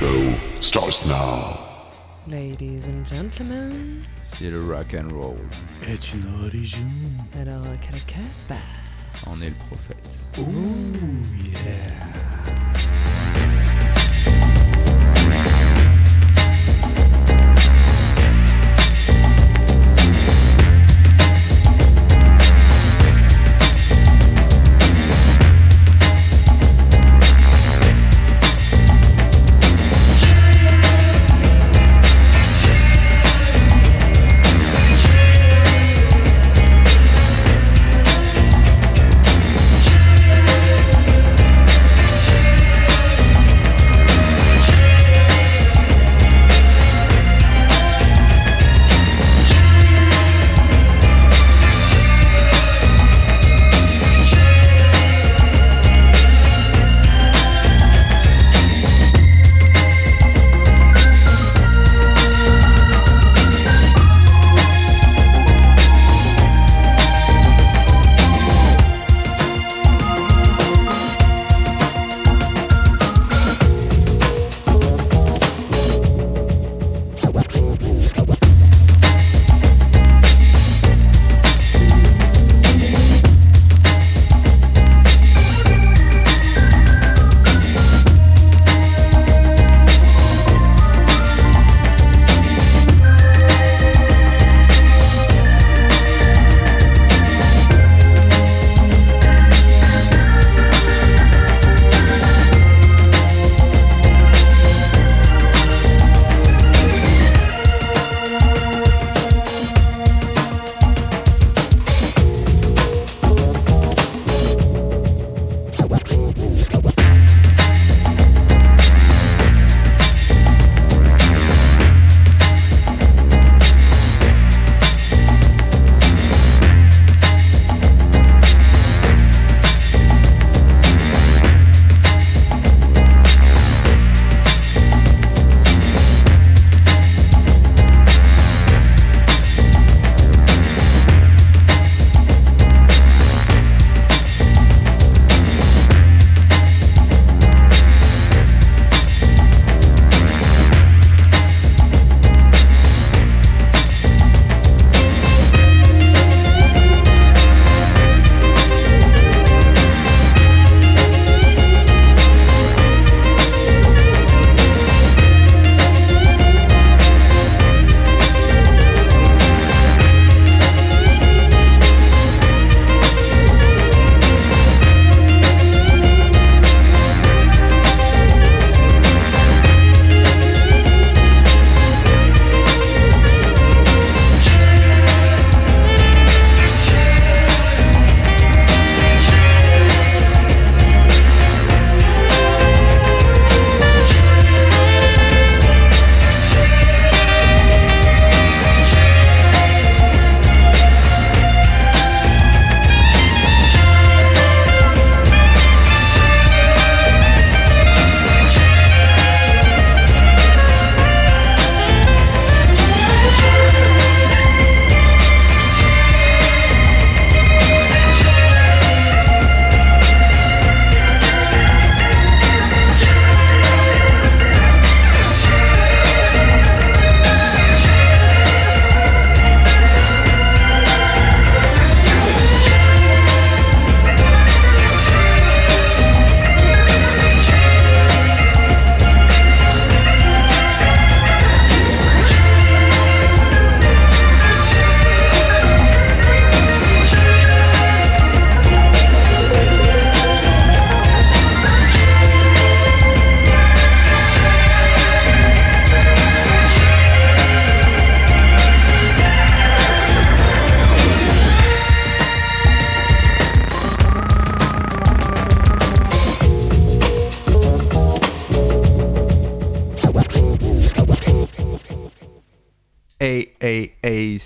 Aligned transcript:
show 0.00 0.34
starts 0.60 1.04
now. 1.04 1.58
Ladies 2.26 2.88
and 2.88 3.04
gentlemen, 3.06 4.00
C'est 4.24 4.50
le 4.50 4.62
rock 4.64 4.94
and 4.94 5.12
roll. 5.12 5.36
est 5.88 6.12
une 6.14 6.24
religion. 6.42 6.88
alors 7.38 7.64
qu'à 7.82 7.92
la 7.92 8.00
Casbah. 8.06 8.54
On 9.26 9.40
est 9.42 9.50
le 9.50 9.54
prophète. 9.68 10.08
Ooh, 10.38 10.42
yeah. 11.44 12.39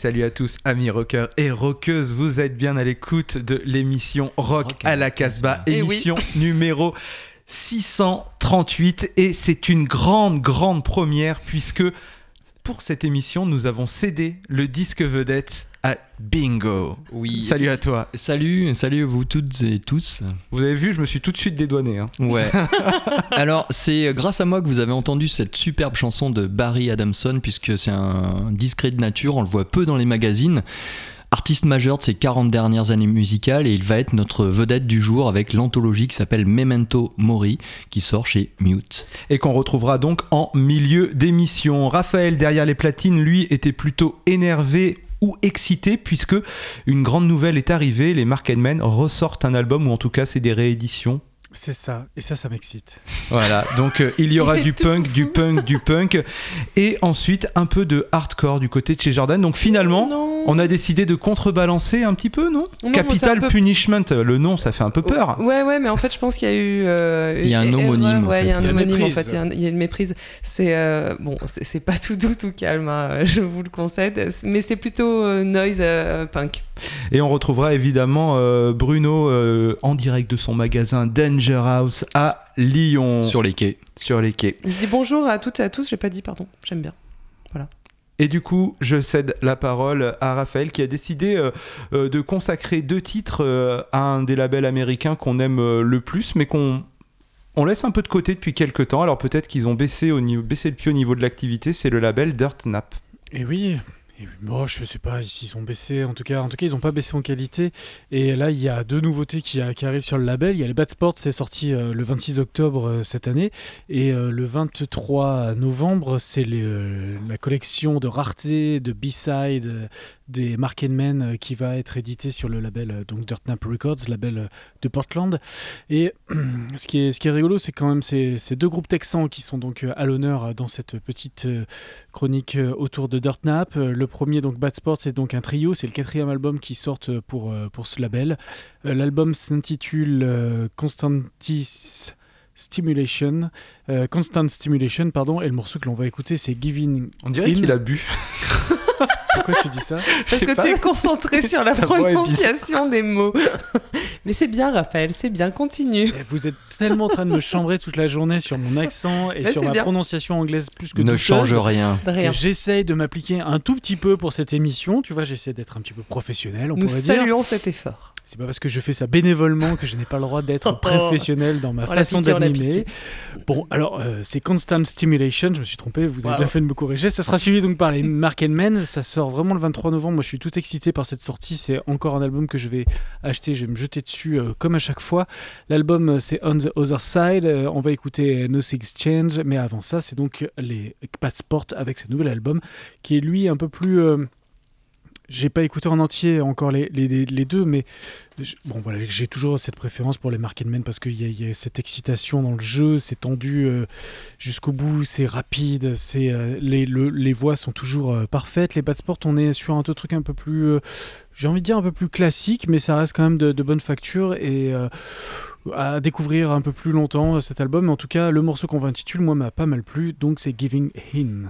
Salut 0.05 0.25
à 0.25 0.31
tous, 0.31 0.59
amis 0.67 0.91
rockers 0.91 1.31
et 1.39 1.51
rockeuses, 1.51 2.13
vous 2.13 2.39
êtes 2.39 2.59
bien 2.59 2.77
à 2.77 2.85
l'écoute 2.85 3.39
de 3.39 3.63
l'émission 3.65 4.35
Rock, 4.37 4.73
à 4.85 4.97
la 4.97 5.11
Casbah, 5.11 5.63
Eh 5.67 5.81
oui. 5.81 5.95
émission 5.95 6.17
numéro 6.37 6.95
638 7.47 9.13
et 9.17 9.33
c'est 9.33 9.71
une 9.71 9.85
grande, 9.85 10.43
grande 10.43 10.85
première 10.85 11.41
puisque 11.41 11.85
pour 12.63 12.83
cette 12.83 13.03
émission, 13.03 13.47
nous 13.47 13.67
avons 13.67 13.87
cédé 13.87 14.37
le 14.47 14.69
disque 14.69 15.01
vedette 15.01 15.69
à 15.85 15.97
Bingo. 16.19 16.97
Oui. 17.13 17.43
Salut 17.43 17.69
à 17.69 17.77
toi. 17.77 18.09
Salut, 18.15 18.75
salut 18.75 19.03
à 19.03 19.07
vous 19.07 19.27
toutes 19.27 19.63
et 19.63 19.79
tous. 19.79 20.23
Vous 20.51 20.63
avez 20.63 20.75
vu, 20.75 20.95
je 20.95 21.01
me 21.01 21.05
suis 21.05 21.21
tout 21.21 21.31
de 21.31 21.37
suite 21.37 21.57
dédouané. 21.57 21.99
hein. 21.99 22.07
Ouais. 22.19 22.51
Alors, 23.31 23.67
c'est 23.69 24.13
grâce 24.15 24.41
à 24.41 24.47
moi 24.47 24.63
que 24.63 24.67
vous 24.67 24.81
avez 24.81 24.93
entendu 24.93 25.29
cette 25.29 25.55
superbe 25.55 25.95
chanson 25.95 26.31
de 26.31 26.47
Barry 26.47 26.91
Adamson, 26.91 27.39
puisque 27.41 27.77
c'est 27.77 27.91
un 27.91 28.51
discret 28.51 28.93
de 28.93 28.97
nature, 28.97 29.37
on 29.37 29.43
le 29.43 29.49
voit 29.49 29.71
peu 29.71 29.85
dans 29.85 29.97
les 29.97 30.07
magazines. 30.07 30.63
Artiste 31.31 31.65
majeur 31.65 31.99
de 31.99 32.03
ces 32.03 32.15
40 32.15 32.49
dernières 32.49 32.91
années 32.93 33.09
musicales, 33.09 33.67
et 33.67 33.75
il 33.75 33.83
va 33.83 33.99
être 33.99 34.13
notre 34.15 34.47
vedette 34.47 34.87
du 34.87 35.03
jour 35.03 35.29
avec 35.29 35.53
l'anthologie 35.53 36.09
qui 36.09 36.15
s'appelle 36.15 36.47
Memento 36.47 37.13
Mori, 37.19 37.59
qui 37.91 38.01
sort 38.01 38.27
chez 38.27 38.53
Mute. 38.61 39.07
Et 39.31 39.39
qu'on 39.39 39.53
retrouvera 39.53 39.99
donc 39.99 40.23
en 40.31 40.51
milieu 40.55 41.09
d'émission. 41.13 41.89
Raphaël, 41.91 42.39
derrière 42.39 42.65
les 42.65 42.77
platines, 42.77 43.21
lui, 43.21 43.49
était 43.51 43.73
plutôt 43.73 44.15
énervé 44.27 44.99
ou 45.25 45.37
excité 45.41 45.97
puisque 45.97 46.37
une 46.87 47.03
grande 47.03 47.27
nouvelle 47.27 47.57
est 47.57 47.71
arrivée. 47.71 48.13
Les 48.13 48.27
Mark 48.27 48.51
Men 48.51 48.83
ressortent 48.83 49.47
un 49.47 49.55
album, 49.55 49.89
ou 49.89 49.93
en 49.93 49.97
tout 49.97 50.11
cas, 50.11 50.27
c'est 50.27 50.41
des 50.41 50.53
rééditions. 50.53 51.21
C'est 51.57 51.73
ça, 51.73 52.07
et 52.17 52.21
ça, 52.21 52.35
ça 52.35 52.49
m'excite. 52.49 53.01
Voilà, 53.31 53.65
donc 53.77 54.01
euh, 54.01 54.11
il 54.19 54.33
y 54.33 54.41
aura 54.41 54.59
Il 54.59 54.65
du 54.65 54.73
punk, 54.73 55.13
du 55.13 55.27
punk, 55.27 55.65
du 55.65 55.79
punk, 55.79 56.21
et 56.77 56.99
ensuite 57.01 57.47
un 57.55 57.67
peu 57.67 57.87
de 57.87 58.09
hardcore 58.11 58.59
du 58.59 58.69
côté 58.69 58.97
de 58.97 59.01
chez 59.01 59.13
Jordan. 59.13 59.41
Donc 59.41 59.57
finalement, 59.57 60.09
Non. 60.09 60.34
On 60.47 60.59
a 60.59 60.67
décidé 60.67 61.07
de 61.07 61.15
contrebalancer 61.15 62.03
un 62.03 62.15
petit 62.15 62.31
peu, 62.31 62.51
non, 62.51 62.65
Non, 62.83 62.93
Capital 62.93 63.39
peu- 63.39 63.49
Punishment, 63.49 64.05
le 64.11 64.39
nom, 64.39 64.57
ça 64.57 64.73
fait 64.73 64.85
un 64.85 64.91
peu 64.91 65.03
peur. 65.03 65.39
Ouais, 65.41 65.63
ouais, 65.63 65.79
mais 65.79 65.89
en 65.89 65.97
fait, 65.97 66.13
je 66.13 66.19
pense 66.19 66.37
qu'il 66.37 66.49
y 66.49 66.51
a 66.51 66.55
eu. 66.55 66.85
euh, 66.87 67.41
Il 67.43 67.49
y 67.51 67.55
a 67.55 67.61
un 67.61 67.73
homonyme, 67.73 68.27
en 68.27 68.29
Ouais, 68.29 68.43
il 68.43 68.49
y 68.49 68.51
a 68.51 68.55
fait. 68.55 68.61
un 68.61 68.63
Il 68.63 68.65
y 68.65 68.69
a 68.69 68.71
une 68.71 68.77
homonyme, 68.77 68.95
en 68.95 69.07
méprise. 69.07 69.15
fait. 69.15 69.31
Il 69.31 69.35
y 69.35 69.37
a 69.37 69.41
un- 69.43 69.51
il 69.51 69.61
y, 69.61 69.67
a 69.67 69.69
une 69.69 69.77
méprise. 69.77 70.15
C'est. 70.43 70.75
euh, 70.77 71.15
bon, 71.21 71.37
c'est 71.47 71.65
c'est 71.65 71.81
pas 71.81 71.99
tout 71.99 72.17
doux, 72.17 72.35
tout 72.35 72.53
calme, 72.53 72.89
hein, 72.89 73.21
je 73.25 73.41
vous 73.41 73.63
le 73.63 73.71
concède. 73.71 74.33
Mais 74.43 74.61
c'est 74.61 74.77
plutôt 74.77 75.25
euh, 75.25 75.45
noise 75.45 75.79
euh, 75.81 76.27
punk. 76.27 76.63
Et 77.13 77.21
on 77.21 77.29
retrouvera 77.29 77.73
évidemment 77.75 78.35
euh, 78.37 78.73
Bruno 78.73 79.29
euh, 79.31 79.77
en 79.83 79.95
direct 79.95 80.31
de 80.31 80.37
son 80.37 80.55
magasin 80.55 81.07
Danger 81.07 81.63
House 81.65 82.05
à 82.15 82.45
Lyon, 82.57 83.23
Sur 83.23 83.43
les 83.43 83.53
quais. 83.53 83.79
sur 83.97 84.21
les 84.21 84.33
quais. 84.33 84.57
Je 84.65 84.71
dis 84.71 84.87
bonjour 84.89 85.27
à 85.27 85.39
toutes 85.39 85.61
et 85.61 85.63
à 85.63 85.71
tous, 85.71 85.89
j'ai 85.89 85.97
pas 85.97 86.09
dit 86.09 86.23
pardon, 86.23 86.47
j'aime 86.69 86.81
bien. 86.83 86.93
Et 88.19 88.29
du 88.29 88.41
coup, 88.41 88.77
je 88.81 89.01
cède 89.01 89.35
la 89.43 89.57
parole 89.57 90.17
à 90.21 90.35
Raphaël 90.35 90.71
qui 90.71 90.83
a 90.83 90.87
décidé 90.87 91.35
euh, 91.35 91.51
euh, 91.93 92.09
de 92.09 92.21
consacrer 92.21 92.81
deux 92.81 93.01
titres 93.01 93.45
euh, 93.45 93.83
à 93.91 94.03
un 94.03 94.23
des 94.23 94.37
labels 94.37 94.67
américains 94.67 95.17
qu'on 95.17 95.41
aime 95.41 95.81
le 95.81 96.01
plus, 96.01 96.37
mais 96.37 96.47
qu'on 96.47 96.85
on 97.57 97.65
laisse 97.65 97.85
un 97.85 97.91
peu 97.91 98.03
de 98.03 98.09
côté 98.09 98.35
depuis 98.35 98.55
quelques 98.55 98.89
temps. 98.89 99.03
Alors 99.03 99.19
peut-être 99.19 99.49
qu'ils 99.49 99.69
ont 99.69 99.75
baissé, 99.75 100.13
au 100.13 100.21
niveau, 100.21 100.43
baissé 100.43 100.71
le 100.71 100.77
pied 100.77 100.91
au 100.91 100.95
niveau 100.95 101.15
de 101.15 101.23
l'activité. 101.23 101.73
C'est 101.73 101.91
le 101.91 101.99
label 101.99 102.35
Dirt 102.35 102.67
Nap. 102.67 102.95
Et 103.33 103.45
oui, 103.45 103.79
bon, 104.43 104.67
je 104.67 104.85
sais 104.85 104.99
pas 104.99 105.23
s'ils 105.23 105.57
ont 105.57 105.63
baissé, 105.63 106.05
en 106.05 106.15
tout 106.15 106.23
cas, 106.23 106.41
en 106.41 106.49
tout 106.49 106.57
ils 106.61 106.71
n'ont 106.71 106.79
pas 106.79 106.93
baissé 106.93 107.17
en 107.17 107.23
qualité. 107.23 107.73
Et 108.11 108.37
là, 108.37 108.51
il 108.51 108.59
y 108.59 108.69
a 108.69 108.85
deux 108.85 109.01
nouveautés 109.01 109.43
qui, 109.43 109.61
arrivent 109.61 110.03
sur 110.03 110.19
le 110.19 110.25
label. 110.25 110.57
Il 110.57 110.61
y 110.61 110.65
a 110.65 110.67
les 110.67 110.75
Bad 110.75 110.91
Sports, 110.91 111.15
c'est 111.17 111.33
sorti 111.33 111.73
euh, 111.73 111.93
le 111.93 112.05
26 112.05 112.39
octobre 112.39 112.89
euh, 112.89 113.03
cette 113.03 113.29
année, 113.29 113.51
et 113.89 114.13
euh, 114.13 114.31
le 114.31 114.45
23 114.45 115.55
novembre, 115.55 116.19
c'est 116.19 116.45
la 116.45 117.39
collection 117.39 118.01
de 118.01 118.07
rareté, 118.07 118.81
de 118.81 118.93
B-side 118.93 119.89
des 120.29 120.57
Mark 120.57 120.83
Men 120.83 121.23
euh, 121.23 121.37
qui 121.37 121.55
va 121.55 121.77
être 121.77 121.97
édité 121.97 122.31
sur 122.31 122.49
le 122.49 122.61
label 122.61 122.91
euh, 122.91 123.05
donc 123.05 123.27
Dirt 123.27 123.47
Nap 123.47 123.63
Records, 123.65 123.97
label 124.09 124.39
euh, 124.39 124.47
de 124.83 124.89
Portland. 124.89 125.39
Et 125.91 126.13
ce 126.77 126.87
qui 126.87 126.99
est, 126.99 127.13
ce 127.13 127.21
qui 127.21 127.29
est 127.29 127.31
rigolo, 127.31 127.59
c'est 127.59 127.73
quand 127.73 127.89
même 127.89 128.03
ces, 128.03 128.39
ces 128.39 128.57
deux 128.57 128.69
groupes 128.69 128.89
texans 128.89 129.29
qui 129.29 129.43
sont 129.43 129.59
donc 129.59 129.85
à 129.97 130.07
l'honneur 130.07 130.55
dans 130.55 130.69
cette 130.69 130.99
petite 130.99 131.47
chronique 132.13 132.57
autour 132.77 133.09
de 133.09 133.19
Dirt 133.19 133.45
Nap. 133.45 133.77
Euh, 133.77 133.93
Le 133.93 134.07
premier, 134.07 134.41
donc 134.41 134.59
Bad 134.59 134.75
Sports, 134.75 134.99
c'est 135.01 135.13
donc 135.13 135.35
un 135.35 135.41
trio. 135.41 135.75
C'est 135.75 135.87
le 135.87 135.93
quatrième 135.93 136.29
album 136.29 136.59
qui 136.59 136.75
sort 136.75 136.99
pour, 137.27 137.55
pour 137.73 137.87
ce 137.87 138.01
label. 138.01 138.39
L'album 138.85 139.35
s'intitule 139.35 140.69
Constantis 140.77 142.13
Stimulation. 142.55 143.51
Constant 144.11 144.49
Stimulation, 144.49 145.11
pardon. 145.11 145.41
Et 145.41 145.47
le 145.47 145.53
morceau 145.53 145.79
que 145.79 145.87
l'on 145.87 145.95
va 145.95 146.07
écouter, 146.07 146.37
c'est 146.37 146.57
Giving. 146.61 147.11
On 147.25 147.31
dirait 147.31 147.53
qu'il 147.53 147.71
a 147.73 147.79
bu. 147.79 148.07
Pourquoi 149.35 149.55
tu 149.63 149.69
dis 149.69 149.81
ça 149.81 149.97
Parce 150.31 150.43
que 150.45 150.55
pas. 150.55 150.63
tu 150.63 150.69
es 150.71 150.79
concentré 150.79 151.43
sur 151.43 151.65
la 151.65 151.75
prononciation 151.75 152.87
des 152.89 153.03
mots. 153.03 153.33
Mais 154.25 154.33
c'est 154.33 154.47
bien, 154.49 154.73
Raphaël, 154.73 155.13
c'est 155.13 155.31
bien, 155.31 155.51
continue. 155.51 156.13
Eh, 156.19 156.25
Vous 156.29 156.47
êtes 156.47 156.55
tellement 156.79 157.07
en 157.07 157.09
train 157.09 157.27
de 157.27 157.31
me 157.31 157.41
chambrer 157.41 157.79
toute 157.79 157.97
la 157.97 158.07
journée 158.09 158.41
sur 158.41 158.59
mon 158.59 158.77
accent 158.81 159.31
et 159.33 159.43
Mais 159.43 159.53
sur 159.53 159.63
ma 159.65 159.71
bien. 159.71 159.83
prononciation 159.83 160.41
anglaise 160.41 160.69
plus 160.71 160.93
que 160.93 160.99
Ne 161.03 161.05
douteuse. 161.13 161.21
change 161.21 161.53
rien. 161.53 161.99
Rien. 162.07 162.33
J'essaye 162.33 162.85
de 162.85 162.95
m'appliquer 162.95 163.41
un 163.41 163.61
tout 163.61 163.75
petit 163.75 163.97
peu 163.97 164.17
pour 164.17 164.33
cette 164.33 164.53
émission. 164.53 165.03
Tu 165.03 165.13
vois, 165.13 165.25
j'essaie 165.25 165.53
d'être 165.53 165.77
un 165.77 165.81
petit 165.81 165.93
peu 165.93 166.03
professionnel, 166.03 166.73
on 166.73 166.77
Nous 166.77 166.87
pourrait 166.87 167.01
dire. 167.01 167.15
saluons 167.17 167.43
cet 167.43 167.67
effort. 167.67 168.14
C'est 168.27 168.39
pas 168.39 168.47
parce 168.47 168.59
que 168.59 168.71
je 168.71 168.81
fais 168.81 168.95
ça 168.95 169.07
bénévolement 169.07 169.77
que 169.77 169.87
je 169.87 169.97
n'ai 169.97 170.07
pas 170.07 170.17
le 170.17 170.23
droit 170.23 170.41
d'être 170.41 170.81
professionnel 170.81 171.61
dans 171.61 171.75
ma 171.75 171.83
l'a 171.87 171.95
façon 171.95 172.23
d'animer. 172.23 172.87
Bon, 173.47 173.67
alors, 173.71 174.01
euh, 174.01 174.21
c'est 174.23 174.41
Constant 174.41 174.83
Stimulation, 174.85 175.51
je 175.53 175.59
me 175.61 175.65
suis 175.65 175.77
trompé, 175.77 176.07
vous 176.07 176.25
avez 176.27 176.33
Wow. 176.35 176.39
bien 176.39 176.47
fait 176.47 176.61
de 176.61 176.65
me 176.65 176.73
corriger. 176.73 177.11
Ça 177.11 177.23
sera 177.23 177.37
suivi 177.37 177.61
donc 177.61 177.77
par 177.77 177.91
les 177.93 178.03
Mark 178.03 178.43
Men, 178.43 178.79
ça 178.79 179.03
sort 179.03 179.29
vraiment 179.29 179.53
le 179.53 179.61
23 179.61 179.91
novembre. 179.91 180.15
Moi, 180.15 180.23
je 180.23 180.29
suis 180.29 180.39
tout 180.39 180.59
excité 180.59 180.91
par 180.91 181.05
cette 181.05 181.21
sortie. 181.21 181.59
C'est 181.59 181.81
encore 181.87 182.17
un 182.17 182.23
album 182.23 182.47
que 182.49 182.57
je 182.57 182.69
vais 182.71 182.87
acheter, 183.23 183.55
je 183.55 183.67
vais 183.67 183.71
me 183.73 183.77
jeter 183.77 184.01
dessus 184.01 184.41
euh, 184.41 184.55
comme 184.59 184.75
à 184.75 184.79
chaque 184.79 185.01
fois. 185.01 185.27
L'album, 185.69 186.09
euh, 186.09 186.19
c'est 186.21 186.41
On 186.43 186.57
the 186.57 186.71
Other 186.77 187.03
Side. 187.03 187.45
Euh, 187.45 187.71
on 187.75 187.81
va 187.81 187.93
écouter 187.93 188.49
No 188.49 188.63
Six 188.63 188.95
Change, 188.99 189.41
mais 189.45 189.59
avant 189.59 189.83
ça, 189.83 190.01
c'est 190.01 190.17
donc 190.17 190.49
les 190.57 190.97
Pat 191.21 191.37
Sport 191.37 191.67
avec 191.77 191.99
ce 191.99 192.07
nouvel 192.11 192.29
album 192.29 192.61
qui 193.03 193.19
est 193.19 193.21
lui 193.21 193.49
un 193.49 193.57
peu 193.59 193.69
plus. 193.69 194.01
J'ai 195.35 195.49
pas 195.51 195.63
écouté 195.63 195.89
en 195.89 195.99
entier 195.99 196.41
encore 196.41 196.71
les, 196.71 196.89
deux, 197.45 197.65
mais 197.65 197.85
bon 198.65 198.81
voilà, 198.83 198.99
j'ai 199.05 199.27
toujours 199.27 199.59
cette 199.59 199.77
préférence 199.77 200.17
pour 200.17 200.31
les 200.31 200.39
Mark 200.39 200.63
Men 200.65 200.83
parce 200.85 200.99
qu'il 200.99 201.13
y, 201.21 201.51
a- 201.51 201.55
cette 201.55 201.79
excitation 201.79 202.43
dans 202.43 202.53
le 202.53 202.61
jeu, 202.61 202.99
c'est 202.99 203.21
tendu 203.21 203.67
euh, 203.67 203.87
jusqu'au 204.39 204.73
bout, 204.73 205.05
c'est 205.05 205.27
rapide, 205.27 205.95
c'est 205.95 206.31
euh, 206.31 206.57
les, 206.61 206.87
le- 206.87 207.11
les 207.11 207.33
voix 207.33 207.57
sont 207.57 207.73
toujours 207.73 208.15
euh, 208.15 208.27
parfaites. 208.27 208.75
Les 208.75 208.83
Bad 208.83 208.97
Sport, 208.97 209.19
on 209.25 209.37
est 209.37 209.53
sur 209.53 209.75
un 209.75 209.83
truc 209.83 210.13
un 210.13 210.23
peu 210.23 210.35
plus, 210.35 210.79
j'ai 211.35 211.49
envie 211.49 211.61
de 211.61 211.65
dire 211.67 211.77
un 211.77 211.83
peu 211.83 211.93
plus 211.93 212.09
classique, 212.09 212.69
mais 212.69 212.79
ça 212.79 212.97
reste 212.97 213.13
quand 213.15 213.25
même 213.25 213.39
de, 213.39 213.53
de 213.53 213.63
bonne 213.63 213.81
facture 213.81 214.35
et 214.35 214.73
à 215.73 216.01
découvrir 216.01 216.51
un 216.53 216.61
peu 216.61 216.73
plus 216.73 216.93
longtemps 216.93 217.41
cet 217.41 217.61
album. 217.61 217.89
En 217.91 217.97
tout 217.97 218.09
cas, 218.09 218.31
le 218.31 218.43
morceau 218.43 218.67
qu'on 218.67 218.79
va 218.79 218.89
intituler, 218.89 219.25
moi, 219.25 219.35
m'a 219.35 219.51
pas 219.51 219.67
mal 219.67 219.83
plu, 219.83 220.13
donc 220.13 220.41
c'est 220.41 220.59
Giving 220.59 220.91
In. 221.15 221.49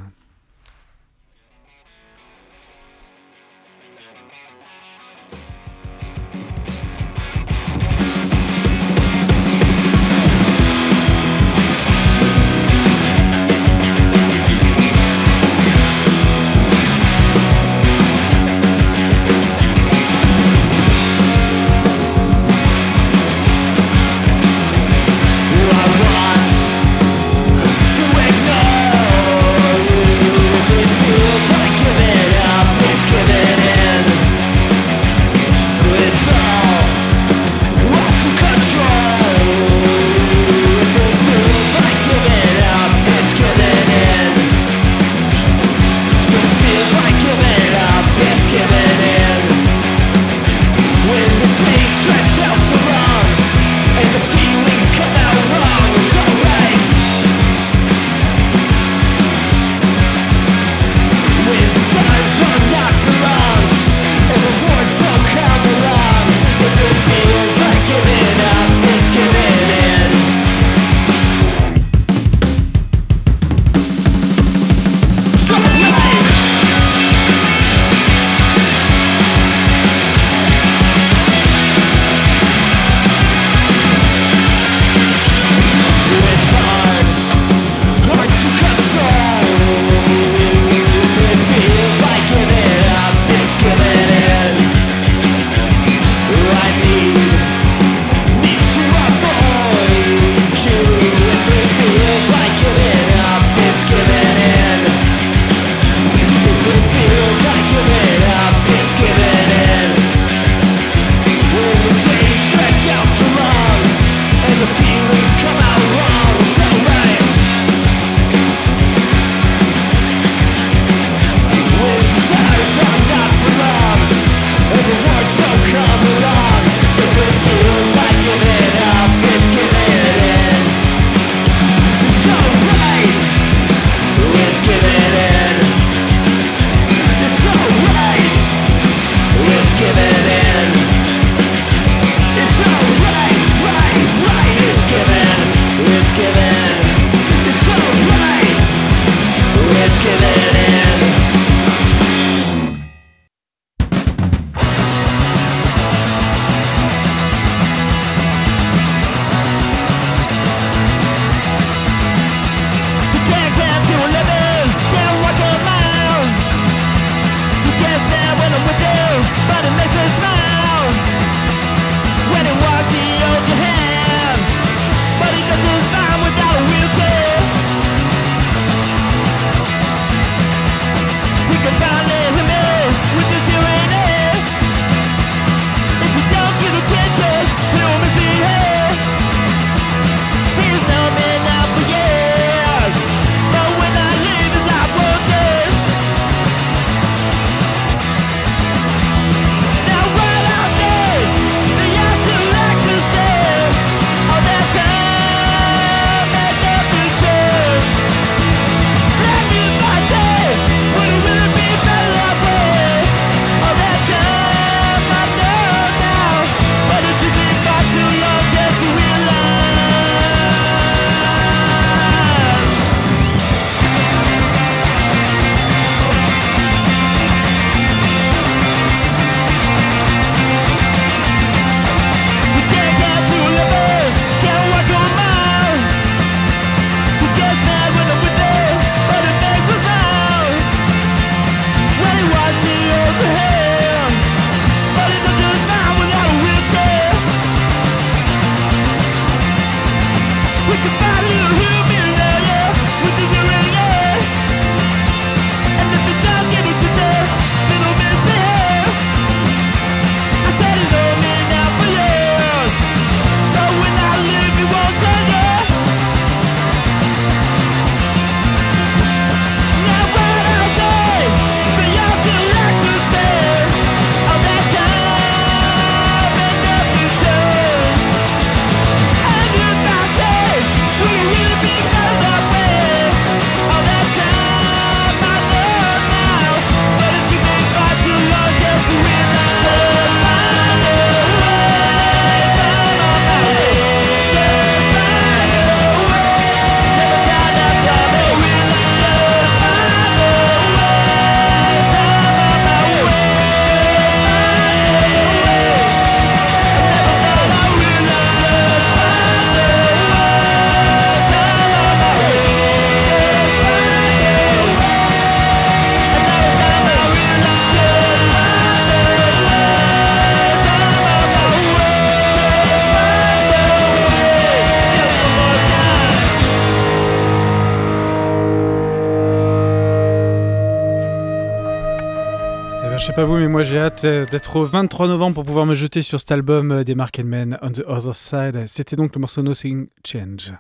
Ben, 332.94 332.98
je 332.98 333.06
sais 333.06 333.13
pas 333.13 333.24
vous, 333.24 333.36
mais 333.36 333.48
moi 333.48 333.63
j'ai 333.63 333.79
hâte 333.79 334.05
euh, 334.05 334.24
d'être 334.27 334.56
au 334.56 334.65
23 334.65 335.08
novembre 335.08 335.34
pour 335.34 335.44
pouvoir 335.44 335.67
me 335.67 335.74
jeter 335.74 336.03
sur 336.03 336.20
cet 336.20 336.31
album 336.32 336.70
euh, 336.70 336.84
des 336.84 336.94
Mark 336.94 337.19
Men, 337.19 337.58
On 337.63 337.70
the 337.70 337.82
Other 337.86 338.15
Side. 338.15 338.65
C'était 338.69 338.96
donc 338.96 339.15
le 339.15 339.20
morceau 339.20 339.43
Nothing 339.43 339.86
Change. 340.06 340.53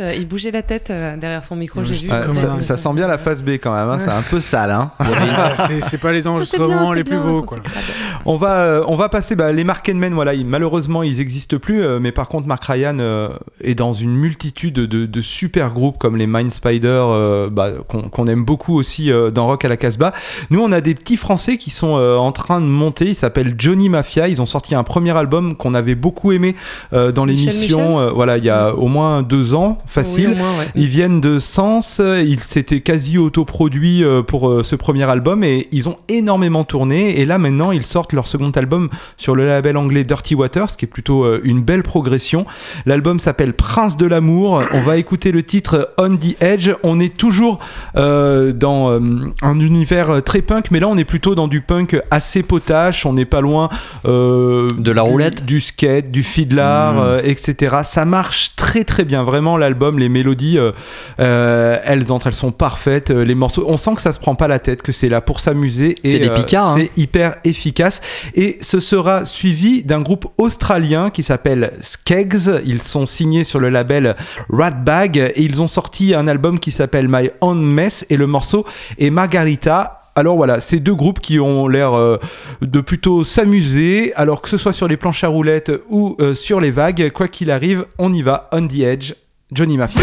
Euh, 0.00 0.12
Il 0.14 0.28
bougeait 0.28 0.50
la 0.50 0.60
tête 0.62 0.90
euh, 0.90 1.16
derrière 1.16 1.42
son 1.42 1.56
micro, 1.56 1.82
j'ai 1.82 1.94
vu. 1.94 2.08
Ça, 2.08 2.52
un- 2.52 2.60
ça 2.60 2.76
sent 2.76 2.92
bien 2.92 3.06
la 3.08 3.16
face 3.16 3.42
B 3.42 3.50
quand 3.52 3.74
même, 3.74 3.88
hein, 3.88 3.98
c'est 3.98 4.10
un 4.10 4.20
peu 4.20 4.40
sale. 4.40 4.70
hein. 4.70 4.90
Ah, 5.00 5.68
c'est 5.80 5.96
pas 5.98 6.12
les 6.12 6.22
Ça, 6.22 6.30
enregistrements 6.30 6.84
bien, 6.88 6.94
les 6.94 7.04
plus 7.04 7.18
beaux, 7.18 7.42
quoi. 7.42 7.58
On 8.28 8.36
va, 8.36 8.56
euh, 8.64 8.84
on 8.88 8.96
va 8.96 9.08
passer 9.08 9.36
bah, 9.36 9.52
les 9.52 9.62
Mark 9.64 9.88
Men. 9.88 10.12
Voilà, 10.12 10.34
ils- 10.34 10.44
malheureusement, 10.44 11.02
ils 11.02 11.18
n'existent 11.18 11.58
plus. 11.58 11.82
euh, 11.82 12.00
mais 12.00 12.10
par 12.12 12.28
contre, 12.28 12.46
Mark 12.48 12.64
Ryan 12.64 12.98
euh, 12.98 13.28
est 13.62 13.74
dans 13.76 13.92
une 13.92 14.14
multitude 14.16 14.74
de, 14.74 15.06
de 15.06 15.20
super 15.20 15.72
groupes 15.72 15.96
comme 15.98 16.16
les 16.16 16.26
Mind 16.26 16.50
Spider, 16.50 16.88
euh, 17.08 17.48
bah, 17.50 17.70
qu'on 17.88 18.26
aime 18.26 18.44
beaucoup 18.44 18.76
aussi 18.76 19.10
dans 19.32 19.46
Rock 19.46 19.64
à 19.64 19.68
la 19.68 19.76
Casbah. 19.76 20.12
Nous, 20.50 20.60
on 20.60 20.72
a 20.72 20.80
des 20.80 20.94
petits 20.94 21.16
Français 21.16 21.56
qui 21.56 21.70
sont 21.70 21.94
en 21.94 22.32
train 22.32 22.60
de 22.60 22.66
monter. 22.66 23.06
Ils 23.10 23.14
s'appellent 23.14 23.54
Johnny 23.58 23.88
Mafia. 23.88 24.28
Ils 24.28 24.42
ont 24.42 24.46
sorti 24.46 24.74
un 24.74 24.82
premier 24.82 25.16
album 25.16 25.54
qu'on 25.56 25.74
avait 25.74 25.94
beaucoup 25.94 26.32
aimé 26.32 26.54
dans 26.92 27.24
l'émission. 27.24 28.12
Voilà, 28.12 28.38
il 28.38 28.44
y 28.44 28.50
a 28.50 28.74
au 28.74 28.88
moins 28.88 29.22
deux 29.22 29.54
ans, 29.54 29.78
facile. 29.86 30.28
Oui, 30.30 30.34
au 30.34 30.38
moins, 30.38 30.58
ouais. 30.58 30.68
Ils 30.74 30.88
viennent 30.88 31.20
de 31.20 31.38
Sens, 31.38 32.00
ils 32.04 32.40
s'étaient 32.40 32.80
quasi 32.80 33.18
autoproduits 33.18 34.02
pour 34.26 34.64
ce 34.64 34.74
premier 34.76 35.04
album 35.04 35.44
et 35.44 35.68
ils 35.72 35.88
ont 35.88 35.96
énormément 36.08 36.64
tourné 36.64 37.20
et 37.20 37.24
là 37.24 37.38
maintenant 37.38 37.70
ils 37.72 37.86
sortent 37.86 38.12
leur 38.16 38.26
second 38.26 38.50
album 38.50 38.88
sur 39.16 39.36
le 39.36 39.46
label 39.46 39.76
anglais 39.76 40.02
Dirty 40.04 40.34
Water, 40.34 40.68
ce 40.68 40.76
qui 40.76 40.84
est 40.86 40.88
plutôt 40.88 41.24
euh, 41.24 41.40
une 41.44 41.62
belle 41.62 41.82
progression. 41.84 42.44
L'album 42.86 43.20
s'appelle 43.20 43.52
Prince 43.52 43.96
de 43.96 44.06
l'amour, 44.06 44.62
on 44.72 44.80
va 44.80 44.96
écouter 44.96 45.30
le 45.30 45.42
titre 45.44 45.92
On 45.98 46.16
the 46.16 46.34
Edge, 46.42 46.70
on 46.82 46.98
est 46.98 47.16
toujours 47.16 47.58
euh, 47.96 48.52
dans 48.52 48.90
euh, 48.90 49.00
un 49.42 49.60
univers 49.60 50.22
très 50.24 50.42
punk 50.42 50.70
mais 50.70 50.80
là 50.80 50.88
on 50.88 50.96
est 50.96 51.04
plutôt 51.04 51.34
dans 51.36 51.46
du 51.48 51.60
punk 51.60 51.96
assez 52.10 52.42
potache, 52.42 53.06
on 53.06 53.12
n'est 53.12 53.24
pas 53.24 53.40
loin 53.40 53.68
euh, 54.06 54.70
De 54.78 54.90
la 54.90 55.02
du- 55.04 55.08
roulette 55.10 55.44
du 55.46 55.60
skate, 55.60 56.10
du 56.10 56.22
fiddler, 56.22 56.56
Mm. 56.56 56.98
euh, 56.98 57.20
etc. 57.24 57.76
Ça 57.84 58.04
marche 58.04 58.54
très 58.56 58.82
très 58.84 59.04
bien, 59.04 59.22
vraiment 59.22 59.56
l'album, 59.56 59.98
les 59.98 60.08
mélodies, 60.08 60.58
elles 61.18 62.12
entrent, 62.12 62.26
elles 62.28 62.34
sont 62.34 62.52
parfaites, 62.52 63.10
les 63.10 63.34
morceaux, 63.34 63.64
on 63.68 63.76
sent 63.76 63.94
que 63.96 64.02
ça 64.02 64.12
se 64.12 64.20
prend 64.20 64.34
pas 64.34 64.48
la 64.48 64.58
tête, 64.58 64.82
que 64.82 64.92
c'est 64.92 65.08
là 65.08 65.20
pour 65.20 65.40
s'amuser 65.40 65.94
et 66.04 66.08
C'est 66.08 66.18
hein. 66.56 66.74
c'est 66.76 66.90
hyper 66.96 67.36
efficace. 67.44 67.95
Et 68.34 68.58
ce 68.60 68.80
sera 68.80 69.24
suivi 69.24 69.82
d'un 69.82 70.00
groupe 70.00 70.26
australien 70.38 71.10
qui 71.10 71.22
s'appelle 71.22 71.72
Skeggs. 71.80 72.62
Ils 72.64 72.82
sont 72.82 73.06
signés 73.06 73.44
sur 73.44 73.60
le 73.60 73.68
label 73.68 74.16
Ratbag 74.50 75.16
et 75.16 75.42
ils 75.42 75.62
ont 75.62 75.66
sorti 75.66 76.14
un 76.14 76.28
album 76.28 76.58
qui 76.58 76.72
s'appelle 76.72 77.08
My 77.08 77.30
Own 77.40 77.62
Mess 77.64 78.06
et 78.10 78.16
le 78.16 78.26
morceau 78.26 78.64
est 78.98 79.10
Margarita. 79.10 80.02
Alors 80.14 80.36
voilà, 80.36 80.60
ces 80.60 80.80
deux 80.80 80.94
groupes 80.94 81.20
qui 81.20 81.38
ont 81.38 81.68
l'air 81.68 81.92
euh, 81.92 82.16
de 82.62 82.80
plutôt 82.80 83.22
s'amuser, 83.22 84.14
alors 84.14 84.40
que 84.40 84.48
ce 84.48 84.56
soit 84.56 84.72
sur 84.72 84.88
les 84.88 84.96
planches 84.96 85.24
à 85.24 85.28
roulettes 85.28 85.70
ou 85.90 86.16
euh, 86.20 86.32
sur 86.32 86.58
les 86.58 86.70
vagues, 86.70 87.10
quoi 87.10 87.28
qu'il 87.28 87.50
arrive, 87.50 87.84
on 87.98 88.12
y 88.14 88.22
va, 88.22 88.48
on 88.50 88.66
the 88.66 88.80
edge, 88.80 89.12
Johnny 89.52 89.76
Mafia. 89.76 90.02